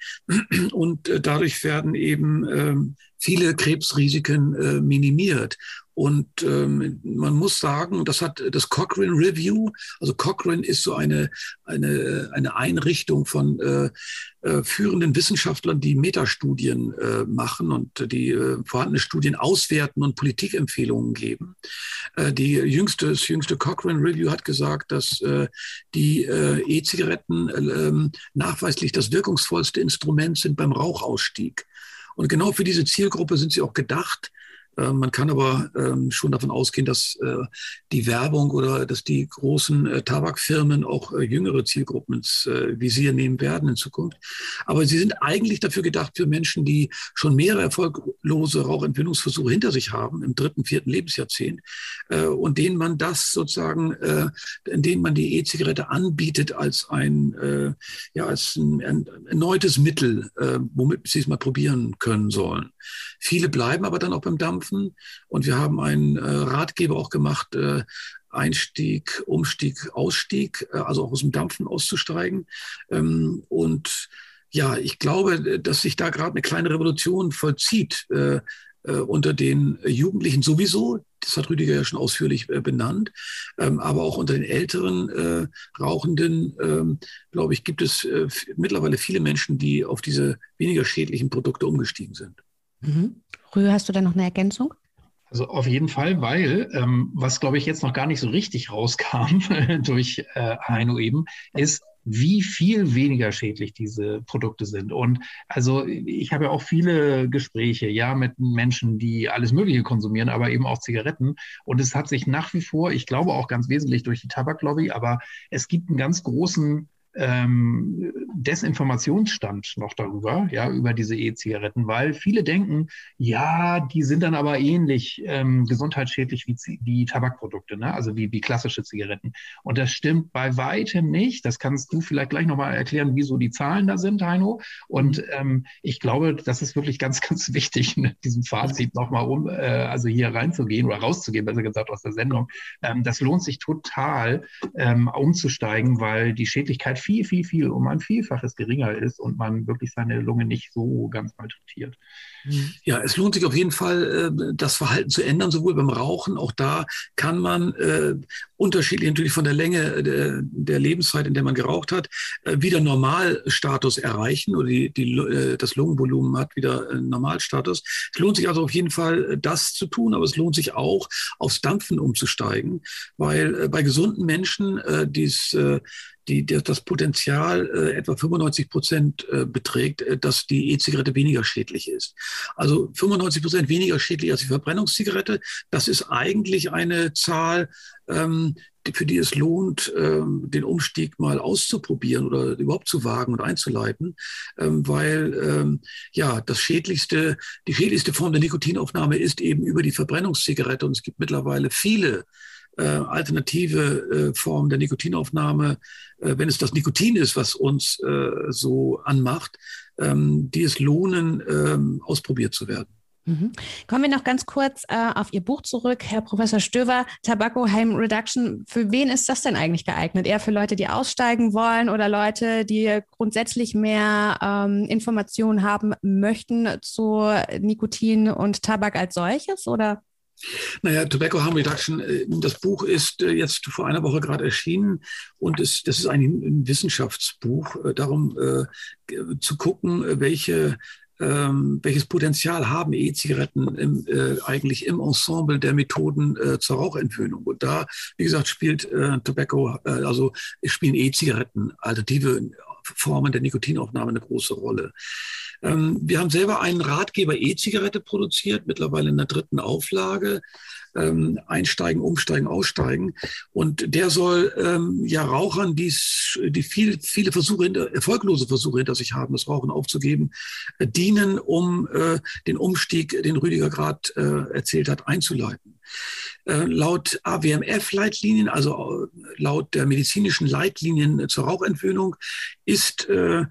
[0.72, 5.58] und äh, dadurch werden eben ähm, viele Krebsrisiken äh, minimiert.
[5.94, 9.70] Und ähm, man muss sagen, das hat das Cochrane Review,
[10.00, 11.30] also Cochrane ist so eine,
[11.64, 13.90] eine, eine Einrichtung von äh,
[14.40, 21.14] äh, führenden Wissenschaftlern, die Metastudien äh, machen und die äh, vorhandene Studien auswerten und Politikempfehlungen
[21.14, 21.56] geben.
[22.16, 25.46] Äh, die jüngste, das jüngste Cochrane Review hat gesagt, dass äh,
[25.94, 31.66] die äh, E-Zigaretten äh, nachweislich das wirkungsvollste Instrument sind beim Rauchausstieg.
[32.16, 34.32] Und genau für diese Zielgruppe sind sie auch gedacht.
[34.78, 37.36] Ähm, man kann aber ähm, schon davon ausgehen, dass äh,
[37.92, 43.40] die Werbung oder dass die großen äh, Tabakfirmen auch äh, jüngere Zielgruppen ins Visier nehmen
[43.40, 44.18] werden in Zukunft.
[44.66, 49.92] Aber sie sind eigentlich dafür gedacht für Menschen, die schon mehrere erfolglose Rauchentwöhnungsversuche hinter sich
[49.92, 51.60] haben, im dritten, vierten Lebensjahrzehnt,
[52.10, 53.92] und denen man das sozusagen,
[54.64, 57.74] in denen man die E-Zigarette anbietet als ein,
[58.14, 60.30] ja, als ein erneutes Mittel,
[60.74, 62.70] womit sie es mal probieren können sollen.
[63.18, 64.96] Viele bleiben aber dann auch beim Dampf Dampfen.
[65.28, 67.84] Und wir haben einen äh, Ratgeber auch gemacht, äh,
[68.30, 72.46] Einstieg, Umstieg, Ausstieg, äh, also auch aus dem Dampfen auszusteigen.
[72.90, 74.08] Ähm, und
[74.50, 78.06] ja, ich glaube, dass sich da gerade eine kleine Revolution vollzieht
[78.84, 81.02] unter den Jugendlichen sowieso.
[81.20, 83.12] Das hat Rüdiger ja schon ausführlich benannt.
[83.56, 85.48] Ähm, aber auch unter den älteren
[85.80, 86.98] Rauchenden, ähm,
[87.30, 88.06] glaube ich, gibt es
[88.56, 92.42] mittlerweile viele Menschen, die auf diese weniger schädlichen Produkte umgestiegen sind.
[92.82, 93.22] Mhm.
[93.54, 94.74] Rühe, hast du da noch eine Ergänzung?
[95.30, 98.70] Also auf jeden Fall, weil ähm, was glaube ich jetzt noch gar nicht so richtig
[98.70, 99.40] rauskam
[99.82, 101.24] durch äh, Heino eben,
[101.54, 104.92] ist, wie viel weniger schädlich diese Produkte sind.
[104.92, 110.28] Und also ich habe ja auch viele Gespräche, ja, mit Menschen, die alles Mögliche konsumieren,
[110.28, 111.36] aber eben auch Zigaretten.
[111.64, 114.90] Und es hat sich nach wie vor, ich glaube auch ganz wesentlich durch die Tabaklobby,
[114.90, 115.18] aber
[115.50, 122.42] es gibt einen ganz großen ähm, Desinformationsstand noch darüber, ja, über diese E-Zigaretten, weil viele
[122.42, 122.88] denken,
[123.18, 127.92] ja, die sind dann aber ähnlich ähm, gesundheitsschädlich wie die Tabakprodukte, ne?
[127.92, 129.32] also wie, wie klassische Zigaretten.
[129.62, 131.44] Und das stimmt bei weitem nicht.
[131.44, 134.60] Das kannst du vielleicht gleich nochmal erklären, wieso die Zahlen da sind, Heino.
[134.88, 139.48] Und ähm, ich glaube, das ist wirklich ganz, ganz wichtig, in diesem Fazit nochmal um,
[139.48, 142.48] äh, also hier reinzugehen oder rauszugehen, besser gesagt aus der Sendung.
[142.82, 144.44] Ähm, das lohnt sich total,
[144.76, 149.66] ähm, umzusteigen, weil die Schädlichkeit viel, viel, viel um ein Vielfaches geringer ist und man
[149.66, 151.96] wirklich seine Lunge nicht so ganz malträtiert.
[152.84, 156.36] Ja, es lohnt sich auf jeden Fall, äh, das Verhalten zu ändern, sowohl beim Rauchen,
[156.36, 156.86] auch da
[157.16, 158.14] kann man äh,
[158.62, 162.08] unterschiedlich natürlich von der Länge der, der, Lebenszeit, in der man geraucht hat,
[162.44, 167.82] äh, wieder Normalstatus erreichen oder die, die, äh, das Lungenvolumen hat wieder äh, Normalstatus.
[168.12, 170.74] Es lohnt sich also auf jeden Fall, äh, das zu tun, aber es lohnt sich
[170.74, 172.82] auch, aufs Dampfen umzusteigen,
[173.16, 175.56] weil bei gesunden Menschen, die es
[176.32, 181.88] die, das Potenzial äh, etwa 95 Prozent äh, beträgt, äh, dass die E-Zigarette weniger schädlich
[181.88, 182.14] ist.
[182.56, 185.40] Also 95 Prozent weniger schädlich als die Verbrennungszigarette.
[185.70, 187.68] Das ist eigentlich eine Zahl,
[188.08, 188.54] ähm,
[188.94, 194.16] für die es lohnt, ähm, den Umstieg mal auszuprobieren oder überhaupt zu wagen und einzuleiten,
[194.58, 195.80] ähm, weil ähm,
[196.12, 197.36] ja das schädlichste,
[197.68, 202.24] die schädlichste Form der Nikotinaufnahme ist eben über die Verbrennungszigarette und es gibt mittlerweile viele
[202.78, 205.78] äh, alternative äh, Formen der Nikotinaufnahme,
[206.18, 209.58] äh, wenn es das Nikotin ist, was uns äh, so anmacht,
[209.98, 212.88] ähm, die es lohnen, ähm, ausprobiert zu werden.
[213.24, 213.52] Mhm.
[213.86, 217.06] Kommen wir noch ganz kurz äh, auf Ihr Buch zurück, Herr Professor Stöver.
[217.22, 218.64] Tobacco Harm Reduction.
[218.68, 220.26] Für wen ist das denn eigentlich geeignet?
[220.26, 226.68] Eher für Leute, die aussteigen wollen oder Leute, die grundsätzlich mehr ähm, Informationen haben möchten
[226.82, 229.68] zu Nikotin und Tabak als solches?
[229.68, 230.02] Oder?
[230.82, 235.02] Naja, Tobacco Harm Reduction, äh, das Buch ist äh, jetzt vor einer Woche gerade erschienen
[235.38, 238.64] und es, das ist ein Wissenschaftsbuch, äh, darum äh,
[239.40, 240.78] zu gucken, welche
[241.20, 247.44] ähm, welches Potenzial haben E-Zigaretten äh, eigentlich im Ensemble der Methoden äh, zur Rauchentwöhnung.
[247.44, 247.86] Und da,
[248.16, 250.32] wie gesagt, spielt äh, Tobacco, also
[250.64, 252.50] spielen E-Zigaretten, alternative
[252.82, 254.92] Formen der Nikotinaufnahme eine große Rolle.
[255.62, 260.40] Ähm, wir haben selber einen Ratgeber E-Zigarette produziert, mittlerweile in der dritten Auflage
[260.96, 263.14] ähm, einsteigen, umsteigen, aussteigen.
[263.52, 268.94] Und der soll ähm, ja Rauchern, die's, die viel, viele Versuche, hinter, erfolglose Versuche hinter
[268.94, 270.32] sich haben, das Rauchen aufzugeben,
[270.78, 275.78] äh, dienen, um äh, den Umstieg, den Rüdiger gerade äh, erzählt hat, einzuleiten.
[276.44, 282.16] Äh, laut AWMF-Leitlinien, also äh, laut der medizinischen Leitlinien zur Rauchentwöhnung,
[282.64, 283.44] ist äh,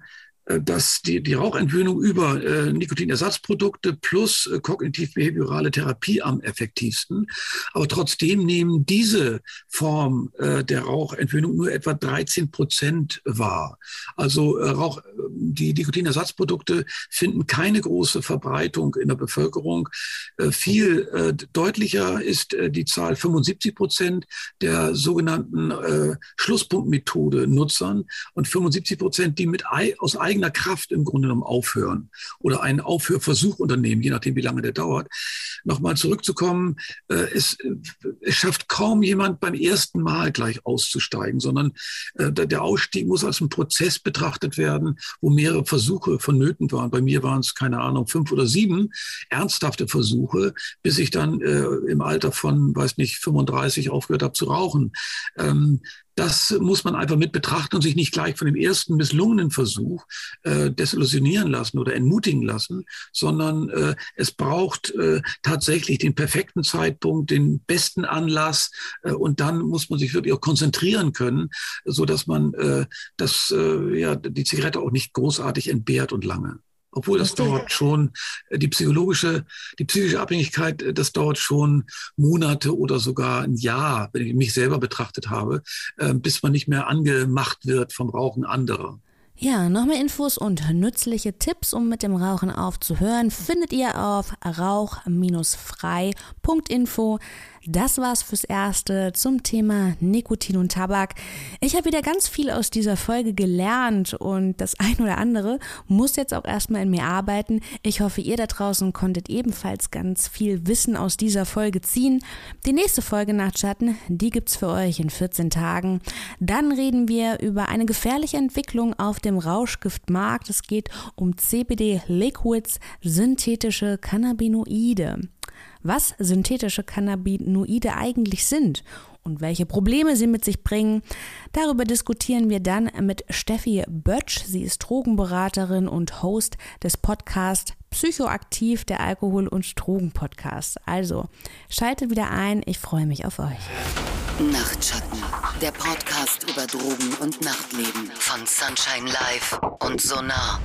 [0.60, 7.26] dass die, die Rauchentwöhnung über äh, Nikotinersatzprodukte plus äh, kognitiv-behaviorale Therapie am effektivsten.
[7.72, 13.78] Aber trotzdem nehmen diese Form äh, der Rauchentwöhnung nur etwa 13 Prozent wahr.
[14.16, 19.88] Also äh, Rauch, die Nikotinersatzprodukte finden keine große Verbreitung in der Bevölkerung.
[20.38, 24.26] Äh, viel äh, deutlicher ist äh, die Zahl 75 Prozent
[24.60, 29.64] der sogenannten äh, Schlusspunktmethode Nutzern und 75 Prozent, die mit
[29.98, 34.62] aus eigener Kraft im Grunde genommen aufhören oder einen Aufhörversuch unternehmen, je nachdem, wie lange
[34.62, 35.08] der dauert.
[35.64, 36.76] Nochmal zurückzukommen,
[37.08, 37.58] äh, es,
[38.22, 41.72] es schafft kaum jemand beim ersten Mal gleich auszusteigen, sondern
[42.14, 46.90] äh, der Ausstieg muss als ein Prozess betrachtet werden, wo mehrere Versuche vonnöten waren.
[46.90, 48.90] Bei mir waren es, keine Ahnung, fünf oder sieben
[49.28, 54.46] ernsthafte Versuche, bis ich dann äh, im Alter von, weiß nicht, 35 aufgehört habe zu
[54.46, 54.92] rauchen.
[55.36, 55.80] Ähm,
[56.14, 60.04] das muss man einfach mit betrachten und sich nicht gleich von dem ersten misslungenen Versuch
[60.42, 67.30] äh, desillusionieren lassen oder entmutigen lassen, sondern äh, es braucht äh, tatsächlich den perfekten Zeitpunkt,
[67.30, 68.70] den besten Anlass
[69.02, 71.48] äh, und dann muss man sich wirklich auch konzentrieren können,
[71.84, 72.86] so dass man äh,
[73.16, 76.58] das, äh, ja, die Zigarette auch nicht großartig entbehrt und lange.
[76.92, 78.12] Obwohl das dauert schon,
[78.50, 79.44] äh, die psychologische,
[79.78, 81.84] die psychische Abhängigkeit, äh, das dauert schon
[82.16, 85.62] Monate oder sogar ein Jahr, wenn ich mich selber betrachtet habe,
[85.96, 89.00] äh, bis man nicht mehr angemacht wird vom Rauchen anderer.
[89.36, 94.32] Ja, noch mehr Infos und nützliche Tipps, um mit dem Rauchen aufzuhören, findet ihr auf
[94.44, 95.18] rauch-frei.info.
[97.64, 101.14] Das war's fürs Erste zum Thema Nikotin und Tabak.
[101.60, 106.16] Ich habe wieder ganz viel aus dieser Folge gelernt und das ein oder andere muss
[106.16, 107.60] jetzt auch erstmal in mir arbeiten.
[107.84, 112.24] Ich hoffe, ihr da draußen konntet ebenfalls ganz viel Wissen aus dieser Folge ziehen.
[112.66, 116.00] Die nächste Folge Nachtschatten, die gibt's für euch in 14 Tagen.
[116.40, 120.50] Dann reden wir über eine gefährliche Entwicklung auf dem Rauschgiftmarkt.
[120.50, 125.20] Es geht um CBD Liquids, synthetische Cannabinoide
[125.82, 128.84] was synthetische Cannabinoide eigentlich sind
[129.24, 131.02] und welche Probleme sie mit sich bringen.
[131.52, 134.44] Darüber diskutieren wir dann mit Steffi Bötsch.
[134.44, 140.78] Sie ist Drogenberaterin und Host des Podcasts Psychoaktiv, der Alkohol- und Drogen-Podcast.
[140.86, 141.26] Also
[141.68, 143.58] schaltet wieder ein, ich freue mich auf euch.
[144.50, 145.18] Nachtschatten,
[145.60, 150.58] der Podcast über Drogen und Nachtleben von Sunshine Live und Sonar.